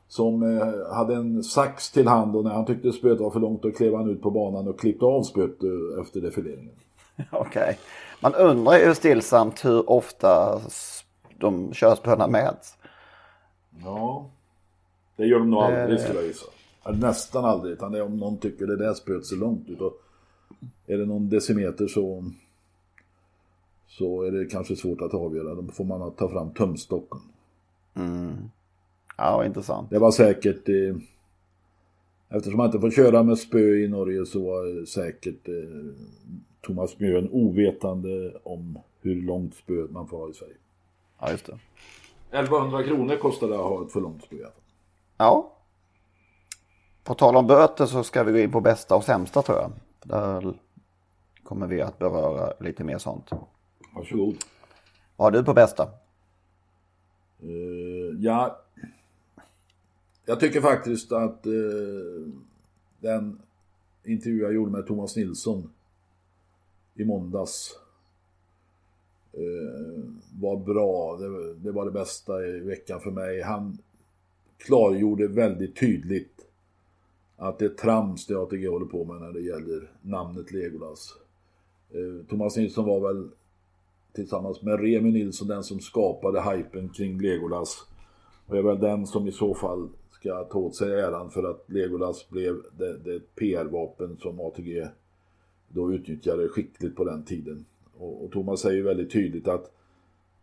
[0.09, 3.63] som eh, hade en sax till hand och när han tyckte spöet var för långt
[3.63, 6.75] då klev han ut på banan och klippte av spöet eh, efter defileringen.
[7.31, 7.63] Okej.
[7.63, 7.75] Okay.
[8.21, 10.61] Man undrar ju stillsamt hur ofta
[11.39, 12.77] de körspöna mäts.
[13.85, 14.31] Ja,
[15.17, 16.47] det gör de nog aldrig skulle jag gissa.
[16.93, 19.81] Nästan aldrig, utan det är om någon tycker det där spöet ser långt ut.
[19.81, 19.93] Och
[20.87, 22.25] är det någon decimeter så,
[23.89, 25.55] så är det kanske svårt att avgöra.
[25.55, 27.21] Då får man ta fram tumstocken.
[27.95, 28.51] Mm.
[29.19, 29.91] Ja, intressant.
[29.91, 30.69] Det var säkert...
[30.69, 30.97] Eh,
[32.29, 35.55] eftersom man inte får köra med spö i Norge så var säkert eh,
[36.61, 40.55] Thomas Mjön ovetande om hur långt spö man får ha i Sverige.
[41.21, 41.59] Ja, just det.
[42.31, 44.37] 1100 kronor kostar det att ha ett för långt spö.
[45.17, 45.53] Ja.
[47.05, 49.73] På tal om böter så ska vi gå in på bästa och sämsta tror jag.
[50.03, 50.55] Där
[51.43, 53.31] kommer vi att beröra lite mer sånt.
[53.95, 54.37] Varsågod.
[55.17, 55.89] Vad har du på bästa?
[57.45, 58.59] Uh, ja,
[60.29, 61.53] jag tycker faktiskt att eh,
[63.01, 63.39] den
[64.05, 65.71] intervju jag gjorde med Thomas Nilsson
[66.95, 67.79] i måndags
[69.33, 70.05] eh,
[70.41, 71.17] var bra.
[71.17, 73.43] Det, det, var det bästa i veckan för mig.
[73.43, 73.79] Han
[74.59, 76.47] klargjorde väldigt tydligt
[77.37, 81.15] att det är trams det ATG håller på med när det gäller namnet Legolas.
[81.91, 83.29] Eh, Thomas Nilsson var väl
[84.13, 87.87] tillsammans med Remi Nilsson den som skapade hypen kring Legolas.
[88.47, 89.89] Och är väl den som i så fall
[90.21, 94.89] ska ta åt sig äran för att Legolas blev det, det PR-vapen som ATG
[95.69, 97.65] då utnyttjade skickligt på den tiden.
[97.99, 99.73] Och, och Thomas säger väldigt tydligt att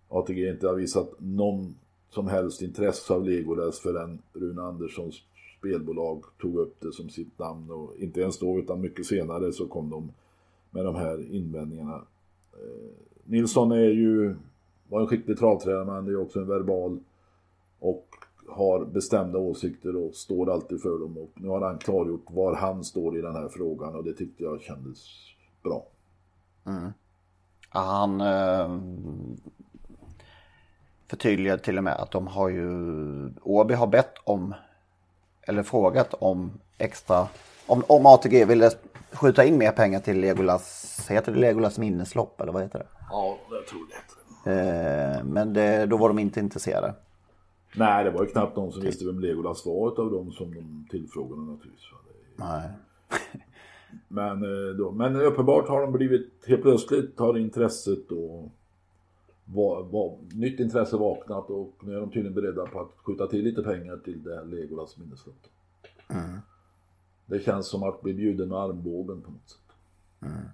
[0.10, 1.76] ATG inte har visat någon
[2.10, 5.24] som helst intresse av Legolas förrän Rune Anderssons
[5.60, 9.68] spelbolag tog upp det som sitt namn och inte ens då utan mycket senare så
[9.68, 10.12] kom de
[10.70, 12.02] med de här invändningarna.
[12.54, 12.92] Eh,
[13.24, 14.36] Nilsson är ju
[14.90, 17.00] var en skicklig travtränare men det är också en verbal
[17.80, 18.08] och
[18.50, 21.18] har bestämda åsikter och står alltid för dem.
[21.18, 24.44] Och nu har han klargjort var han står i den här frågan och det tyckte
[24.44, 25.00] jag kändes
[25.64, 25.86] bra.
[26.66, 26.92] Mm.
[27.70, 28.80] Han eh,
[31.08, 32.70] förtydligade till och med att de har ju,
[33.42, 34.54] Åby har bett om,
[35.42, 37.28] eller frågat om extra,
[37.68, 38.72] om, om ATG ville
[39.12, 42.88] skjuta in mer pengar till Legolas, heter det Legolas minneslopp eller vad heter det?
[43.10, 44.16] Ja, jag tror det.
[44.46, 46.94] Eh, men det, då var de inte intresserade.
[47.78, 50.88] Nej, det var ju knappt någon som visste vem Legolas var av dem som de
[50.90, 51.86] tillfrågade naturligtvis.
[52.36, 52.70] Nej.
[54.08, 58.52] men, eh, då, men uppenbart har de blivit, helt plötsligt har intresset och
[59.46, 63.44] var, var, nytt intresse vaknat och nu är de tydligen beredda på att skjuta till
[63.44, 65.52] lite pengar till det här Legolas minnesloppet.
[66.08, 66.40] Mm.
[67.26, 69.76] Det känns som att bli bjuden med armbågen på något sätt.
[70.22, 70.46] Mm.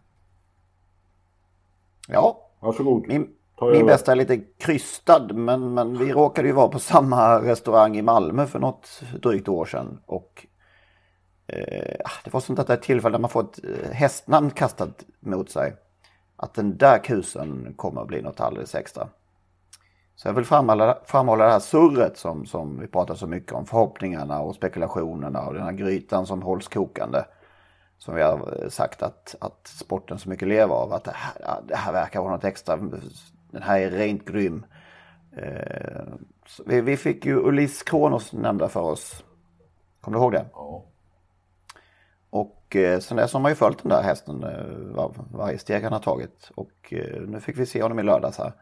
[2.08, 2.48] Ja.
[2.60, 3.08] Varsågod.
[3.08, 7.98] Min, min bästa är lite krystad men, men vi råkade ju vara på samma restaurang
[7.98, 10.00] i Malmö för något drygt år sedan.
[10.06, 10.46] Och
[11.48, 15.06] eh, ah, det var sånt att det tillfälle där man får ett eh, hästnamn kastat
[15.20, 15.74] mot sig.
[16.36, 19.08] Att den där kusen kommer att bli något alldeles extra.
[20.16, 23.66] Så jag vill framhålla, framhålla det här surret som, som vi pratar så mycket om.
[23.66, 27.26] Förhoppningarna och spekulationerna och den här grytan som hålls kokande.
[27.98, 30.94] Som vi har sagt att, att sporten så mycket lever av.
[30.94, 32.78] Att det här, det här verkar vara något extra
[33.52, 34.66] den här är rent grym.
[35.38, 36.04] Eh,
[36.66, 39.24] vi, vi, fick ju Ulis Kronos nämnda för oss.
[40.02, 40.46] Kommer du ihåg det?
[40.54, 40.84] Ja.
[42.30, 45.84] Och eh, sen dess har man ju följt den där hästen eh, var, varje steg
[45.84, 46.52] han har tagit.
[46.56, 48.54] Och eh, nu fick vi se honom i lördags här.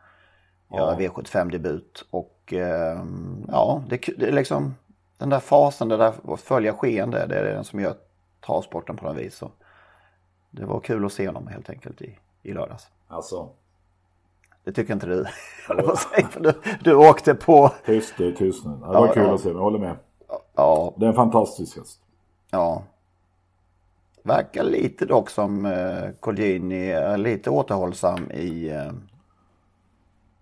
[0.74, 1.10] Göra ja.
[1.10, 2.06] V75-debut.
[2.10, 3.04] Och eh,
[3.48, 4.76] ja, det, det, är liksom
[5.18, 7.96] den där fasen, det där att följa skeende, det är det som gör
[8.46, 9.36] travsporten på något vis.
[9.36, 9.52] Så
[10.52, 12.88] det var kul att se honom helt enkelt i, i lördags.
[13.08, 13.50] Alltså,
[14.64, 15.26] det tycker inte du.
[16.40, 16.54] du,
[16.84, 17.72] du åkte på...
[17.86, 18.72] Tyst du, tyst nu.
[18.72, 19.34] Det var ja, kul ja.
[19.34, 19.96] att se, jag håller med.
[20.56, 20.94] Ja.
[20.98, 22.00] Det är en fantastisk häst.
[22.52, 22.84] Ja.
[24.24, 28.92] Verkar lite dock som eh, Colgjini är lite återhållsam i, eh,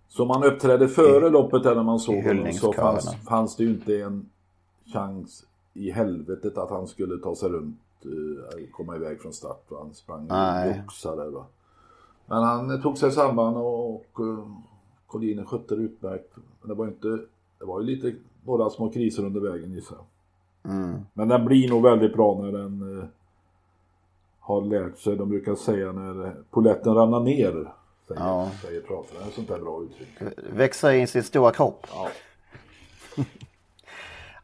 [0.08, 3.64] Som han uppträdde före loppet där när man såg i honom så fanns, fanns det
[3.64, 4.30] ju inte en
[4.92, 5.44] chans
[5.74, 9.64] i helvetet att han skulle ta sig runt, eh, komma iväg från start.
[9.70, 11.30] Han sprang och joxade.
[11.30, 11.46] Va?
[12.28, 14.20] Men han eh, tog sig samman och, och
[15.06, 16.32] Collinen skötte det utmärkt.
[16.60, 17.08] Men det var inte,
[17.58, 18.14] det var ju lite,
[18.44, 20.72] några små kriser under vägen gissar jag.
[20.72, 21.00] Mm.
[21.12, 23.04] Men den blir nog väldigt bra när den eh,
[24.40, 25.16] har lärt sig.
[25.16, 27.72] De brukar säga när eh, poletten ramlar ner.
[28.08, 28.50] Säger, Ja.
[28.62, 30.08] säger är ett sånt där bra uttryck.
[30.52, 31.86] Växer in sin stora kropp.
[31.92, 32.08] Ja.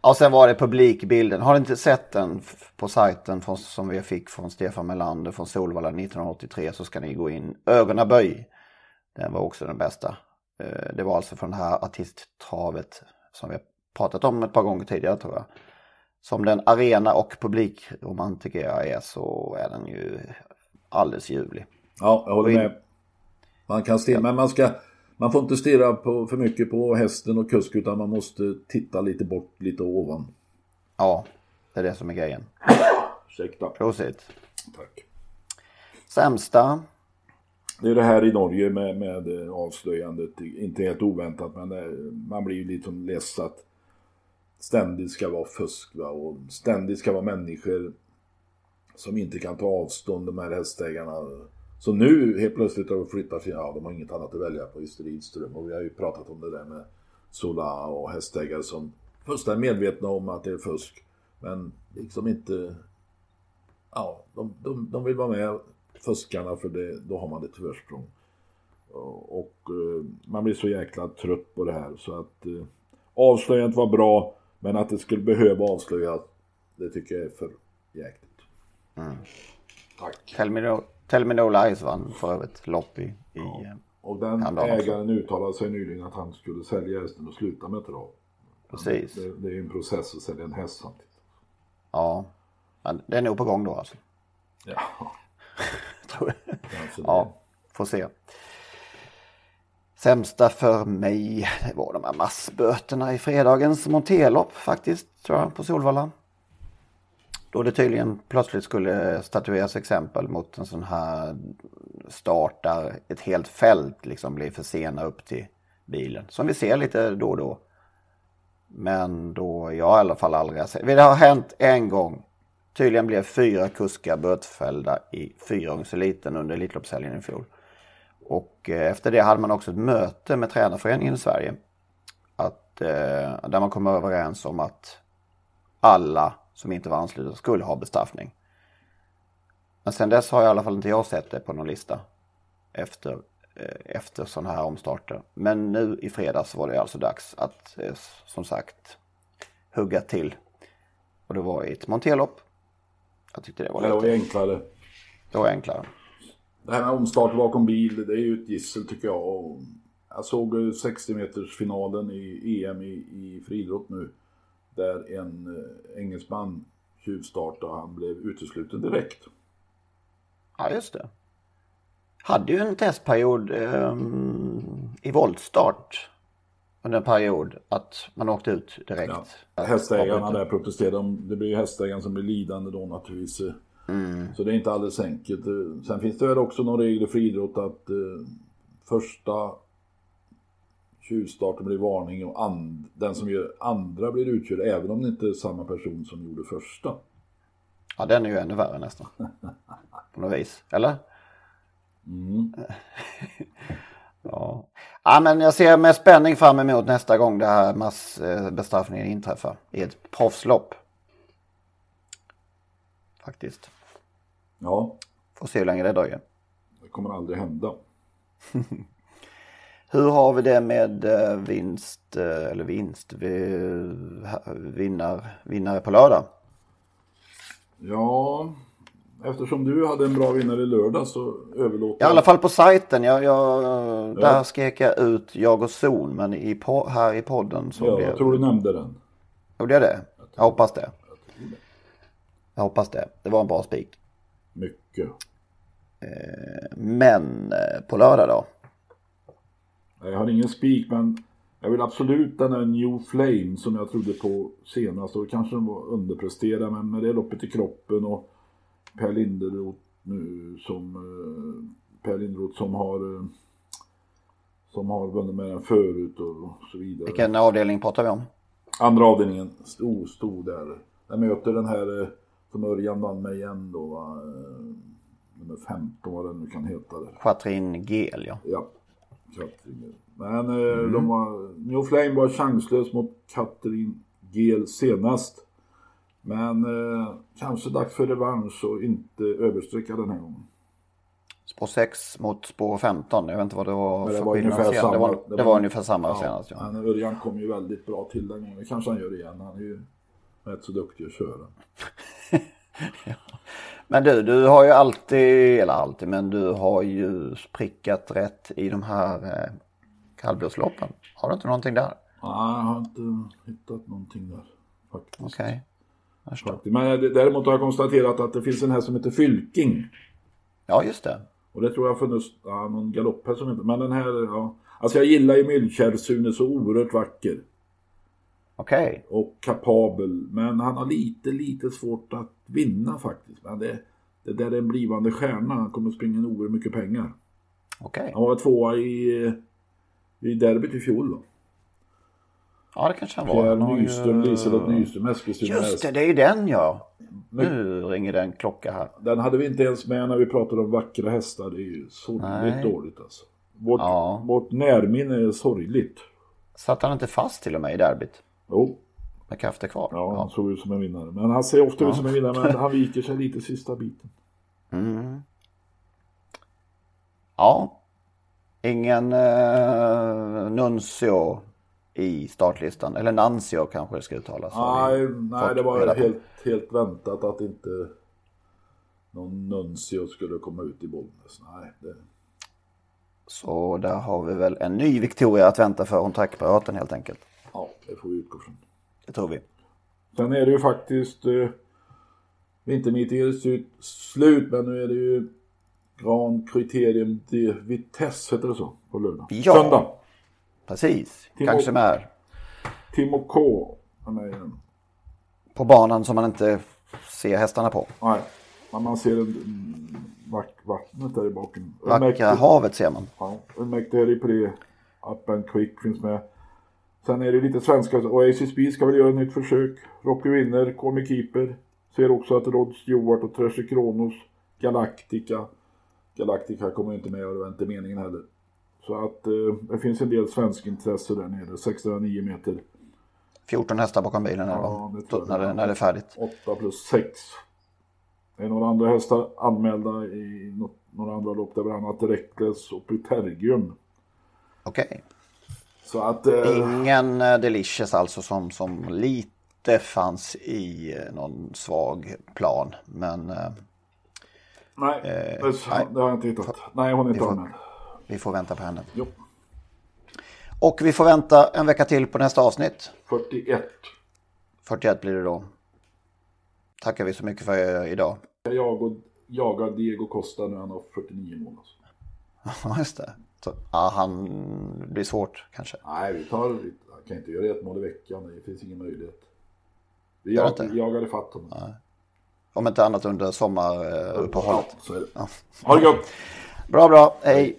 [0.04, 1.42] Och sen var det publikbilden.
[1.42, 2.42] Har ni inte sett den
[2.76, 7.14] på sajten från, som vi fick från Stefan Melander från Solvalla 1983 så ska ni
[7.14, 7.56] gå in.
[7.66, 8.48] Ögonaböj.
[9.16, 10.16] Den var också den bästa.
[10.62, 13.02] Eh, Det var alltså från det här artisttravet
[13.32, 13.62] som vi har
[13.96, 15.44] pratat om ett par gånger tidigare tror jag.
[16.20, 20.20] Som den arena och publikromantiker jag är så är den ju
[20.88, 21.66] alldeles ljuvlig.
[22.00, 22.76] Ja, jag håller med.
[23.66, 24.70] Man kan stirra, men man ska
[25.16, 29.00] man får inte stirra på, för mycket på hästen och kusk utan man måste titta
[29.00, 30.26] lite bort, lite ovan.
[30.96, 31.24] Ja,
[31.74, 32.44] det är det som är grejen.
[33.28, 33.68] Ursäkta.
[33.68, 34.22] Prosit.
[34.76, 35.04] Tack.
[36.08, 36.82] Sämsta.
[37.80, 41.90] Det är det här i Norge med, med eh, avslöjandet, inte helt oväntat men det,
[42.28, 43.64] man blir ju lite less att
[44.58, 46.08] ständigt ska vara fusk va?
[46.08, 47.92] och ständigt ska vara människor
[48.94, 51.12] som inte kan ta avstånd de här hästägarna.
[51.78, 54.82] Så nu helt plötsligt har de flyttat, ja de har inget annat att välja på
[54.82, 56.84] i Stridström och vi har ju pratat om det där med
[57.30, 58.92] Sola och hästägare som
[59.26, 61.04] först är medvetna om att det är fusk
[61.40, 62.74] men liksom inte
[63.90, 65.58] ja, de, de, de vill vara med
[66.04, 68.06] fuskarna för det, då har man ett försprång.
[68.90, 72.64] Och, och eh, man blir så jäkla trött på det här så att eh,
[73.14, 76.20] avslöjandet var bra men att det skulle behöva avslöjas
[76.76, 77.50] det tycker jag är för
[77.92, 78.40] jäkligt.
[79.98, 80.34] Tack.
[80.36, 83.02] Tell me no, Tell me no lies vann för övrigt lopp i,
[83.32, 87.68] i eh, Och den ägaren uttalade sig nyligen att han skulle sälja hästen och sluta
[87.68, 88.08] med trav.
[88.70, 89.14] precis.
[89.14, 91.20] Det, det är en process att sälja en häst samtidigt.
[91.92, 92.24] Ja,
[92.82, 93.94] men det är nog på gång då alltså.
[94.64, 94.80] Ja,
[96.06, 96.58] Tror jag.
[96.82, 97.34] alltså Ja,
[97.72, 98.06] får se.
[99.96, 105.64] Sämsta för mig, det var de här massböterna i fredagens monterlopp faktiskt, tror jag, på
[105.64, 106.10] Solvalla.
[107.54, 111.36] Då det tydligen plötsligt skulle statueras exempel mot en sån här
[112.08, 115.46] start där ett helt fält liksom blir försenat upp till
[115.84, 116.24] bilen.
[116.28, 117.58] Som vi ser lite då och då.
[118.66, 120.86] Men då jag i alla fall aldrig har sett.
[120.86, 122.24] Det har hänt en gång.
[122.72, 127.44] Tydligen blev fyra kuskar bötfällda i fyraåringseliten under Elitloppshelgen i fjol.
[128.24, 131.54] Och eh, efter det hade man också ett möte med tränarföreningen i Sverige.
[132.36, 134.98] Att, eh, där man kom överens om att
[135.80, 138.34] alla som inte var anslutna skulle ha bestraffning.
[139.82, 142.00] Men sen dess har i alla fall inte jag sett det på någon lista.
[142.72, 143.12] Efter,
[143.54, 145.22] eh, efter sådana här omstarter.
[145.34, 147.94] Men nu i fredags var det alltså dags att eh,
[148.26, 148.98] som sagt
[149.74, 150.34] hugga till.
[151.26, 152.40] Och det var i ett monterlopp.
[153.34, 154.60] Jag tyckte det var det var lite enklare.
[155.32, 155.86] det var enklare.
[156.62, 159.60] Det här med omstart bakom bil, det är ju ett gissel tycker jag.
[160.08, 164.12] Jag såg eh, 60 meters finalen i EM i, i friidrott nu.
[164.74, 165.56] Där en
[165.96, 166.64] eh, engelsman
[167.04, 169.24] tjuvstartade och han blev utesluten direkt.
[170.58, 171.08] Ja, just det.
[172.22, 174.62] Hade ju en testperiod ehm,
[175.02, 176.10] i voltstart.
[176.82, 179.12] Under en period att man åkte ut direkt.
[179.54, 179.62] Ja.
[179.64, 180.96] Hästägarna där protesterade.
[180.96, 183.40] De- Det blir ju hästägaren som blir lidande då naturligtvis.
[183.40, 183.52] eh.
[184.36, 185.46] Så det är inte alldeles enkelt.
[185.46, 187.96] Eh, Sen finns det väl också någon regel i friidrott att eh,
[188.84, 189.52] första
[191.08, 195.26] tjuvstarten blir varning och and, den som gör andra blir utkörd även om det inte
[195.26, 196.94] är samma person som gjorde första.
[197.98, 199.06] Ja, den är ju ännu värre nästan.
[200.12, 200.64] På något vis.
[200.70, 200.96] Eller?
[204.22, 204.64] ja.
[205.02, 209.56] ja, men jag ser med spänning fram emot nästa gång det här massbestraffningen inträffar.
[209.70, 210.74] I ett proffslopp.
[213.24, 213.70] Faktiskt.
[214.58, 214.96] Ja,
[215.34, 216.20] Får se hur länge det dröjer.
[216.82, 217.74] det kommer aldrig hända.
[219.94, 223.12] Hur har vi det med eh, vinst, eh, eller vinst,
[224.56, 226.24] vinnar, vinnare på lördag?
[227.78, 228.52] Ja,
[229.24, 233.04] eftersom du hade en bra vinnare i lördag så överlåter I alla fall på sajten,
[233.04, 237.86] jag, jag, där skrek jag ut jag och zon, men i, här i podden så
[237.86, 238.08] Ja, blev...
[238.08, 238.96] jag tror du nämnde den.
[239.58, 240.00] Gjorde jag det?
[240.34, 240.90] Jag hoppas det.
[242.54, 243.08] Jag hoppas det.
[243.22, 243.88] Det var en bra spik.
[244.52, 245.08] Mycket.
[246.76, 248.44] Men eh, på lördag då?
[250.04, 251.16] Jag har ingen spik men
[251.60, 255.66] jag vill absolut den här New Flame som jag trodde på senast och kanske den
[255.66, 258.30] var underpresterad men med det loppet i kroppen och
[258.98, 263.24] Per Linderoth nu som eh, Per Linderoth som har eh,
[264.70, 267.06] som har vunnit med den förut och så vidare.
[267.06, 268.22] Vilken avdelning pratar vi om?
[268.80, 270.78] Andra avdelningen stod, stod där.
[271.08, 272.08] Den möter den här eh,
[272.52, 274.22] som Örjan vann med igen då va.
[275.34, 277.00] Nummer 15 vad den nu kan heta.
[277.00, 277.18] Där.
[277.22, 278.38] Katrin Gel, ja.
[278.44, 278.68] Ja.
[279.34, 279.94] Katrin.
[280.16, 285.46] Men eh, de var, New Flame var chanslös mot Katrin Gel senast.
[286.20, 290.42] Men eh, kanske dags för revansch och inte översträcka den här gången.
[291.46, 293.28] Spår 6 mot spår 15.
[293.28, 294.92] Jag vet inte vad det var det för var ungefär senast.
[294.92, 296.50] Det var, samma- det var ungefär samma senast.
[296.50, 296.56] Ja.
[296.60, 296.72] Ja.
[296.72, 298.58] Men Örjan kom ju väldigt bra till den gången.
[298.58, 299.40] Det kanske han gör igen.
[299.40, 299.80] Han är ju
[300.44, 301.46] rätt så duktig att köra.
[303.88, 308.68] Men du, du har ju alltid, eller alltid, men du har ju prickat rätt i
[308.68, 309.52] de här eh,
[310.16, 310.88] kallblodsloppen.
[311.14, 311.94] Har du inte någonting där?
[312.22, 314.44] Nej, jag har inte hittat någonting där.
[314.92, 315.20] Faktiskt.
[315.20, 315.62] Okej.
[316.24, 316.72] Faktiskt.
[316.72, 319.86] Men d- däremot har jag konstaterat att det finns en här som heter Fylking.
[320.66, 321.20] Ja, just det.
[321.52, 323.62] Och det tror jag funnits ja, någon galopphäst som heter.
[323.62, 324.54] Men den här, ja.
[324.80, 327.40] Alltså jag gillar ju Myllkärr-Sune så oerhört vacker.
[328.56, 329.04] Okej.
[329.08, 330.26] Och kapabel.
[330.30, 333.44] Men han har lite, lite svårt att vinna faktiskt.
[333.44, 333.78] Men det,
[334.22, 335.54] det där är en blivande stjärna.
[335.54, 337.12] Han kommer springa en oerhört mycket pengar.
[337.80, 338.10] Okej.
[338.14, 339.32] Han var tvåa i,
[340.20, 341.22] i derbyt i fjol då.
[342.74, 343.42] Ja, det kanske han var.
[343.42, 346.90] Pierre ju- Nyström, Liselott Nyström, Eskilstuna Just det, det är ju den ja.
[347.30, 348.88] Nu ringer det en klocka här.
[349.00, 351.50] Den hade vi inte ens med när vi pratade om vackra hästar.
[351.50, 352.22] Det är ju sorgligt
[352.54, 352.62] Nej.
[352.62, 353.24] dåligt alltså.
[353.58, 354.22] Vårt, Ja.
[354.26, 355.98] vårt närminne är sorgligt.
[356.54, 358.22] Satt han inte fast till och med i derbyt?
[358.48, 358.78] Jo,
[359.28, 359.88] Med krafter kvar?
[359.92, 361.10] ja, han såg ut som en vinnare.
[361.12, 364.10] Men han ser ofta ut som en vinnare, men han viker sig lite sista biten.
[364.70, 365.22] Mm.
[367.36, 367.80] Ja.
[368.62, 371.40] Ingen uh, Nuncio
[371.94, 372.96] i startlistan.
[372.96, 374.54] Eller Nancio kanske det ska uttalas.
[374.56, 377.68] Nej, nej, det var helt, helt väntat att inte
[379.10, 381.40] någon Nuncio skulle komma ut i Bollnäs.
[381.54, 381.94] Nej, det,
[383.26, 387.20] Så där har vi väl en ny Victoria att vänta för kontaktparaten helt enkelt.
[387.86, 388.56] Det får vi utgå från.
[389.06, 389.40] Det tror vi.
[390.16, 391.48] Sen är det ju faktiskt eh,
[392.64, 395.28] vintermeetinget är slut, men nu är det ju
[395.96, 398.72] Grand Criterium de Vitesse, heter det så?
[398.90, 399.26] På lördag.
[399.30, 399.54] Ja.
[399.54, 399.86] Söndag.
[400.66, 401.30] Precis.
[401.38, 402.04] Timo- Kanske med
[402.92, 403.76] Timo K
[405.54, 406.58] på banan som man inte
[407.10, 407.86] ser hästarna på.
[408.02, 408.20] Nej,
[408.72, 409.96] men man ser en,
[410.30, 411.74] vack, vattnet där i baken.
[411.80, 413.06] Vackra havet ser man.
[413.18, 414.52] Ja, Unmäktig pre.
[415.12, 416.20] Up and Quick finns med.
[417.06, 417.98] Sen är det lite svenska.
[417.98, 419.78] Oasis Speed ska väl göra ett nytt försök.
[420.02, 421.56] Rocky Winner, Me Keeper.
[421.96, 424.14] Ser också att Rod Stewart och Treasure Kronos,
[424.58, 425.46] Galactica.
[426.14, 428.22] Galactica kommer inte med och det var inte meningen heller.
[428.86, 431.58] Så att eh, det finns en del svensk intresse där nere.
[431.58, 432.62] 609 meter.
[433.46, 436.16] 14 hästar bakom bilen Ja, det när, det, när det är färdigt.
[436.44, 437.20] 8 plus 6.
[438.36, 441.54] Det är några andra hästar anmälda i något, några andra lopp.
[441.54, 443.74] Där bland annat Reckless och Putergium.
[444.62, 445.04] Okej.
[445.84, 446.26] Så att...
[446.26, 452.74] Eh, Ingen eh, Delicious alltså som, som lite fanns i eh, någon svag plan.
[452.84, 453.36] Men eh,
[454.76, 455.86] Nej, Eh, det, nej.
[455.90, 456.56] det har jag inte hittat.
[456.72, 457.54] Nej, hon är inte anmäld.
[458.06, 458.80] vi får vänta på henne.
[458.94, 459.06] Jo,
[460.60, 462.90] Och vi får vänta en vecka till på nästa avsnitt.
[463.08, 463.62] 41.
[464.68, 465.44] 41 blir det då.
[466.82, 468.16] Tackar vi så mycket för eh, idag.
[468.42, 468.92] Jag och
[469.26, 471.54] jagar Diego Costa när han har 49 mål.
[471.58, 471.74] Alltså.
[472.68, 473.12] Ja, just det.
[473.44, 474.24] Så, ja, han
[474.80, 475.76] det blir svårt kanske.
[475.86, 476.48] Nej, vi tar...
[476.48, 478.32] Vi jag kan inte göra ett mål i veckan.
[478.34, 479.20] Det finns ingen möjlighet.
[480.22, 480.64] Vi jag, inte?
[480.64, 481.74] jagar ifatt honom.
[482.52, 484.66] Om inte annat under sommaruppehållet.
[484.70, 485.06] Ja, så är det.
[485.62, 486.06] Ha det gott!
[486.68, 487.16] Bra, bra.
[487.22, 487.58] Hej!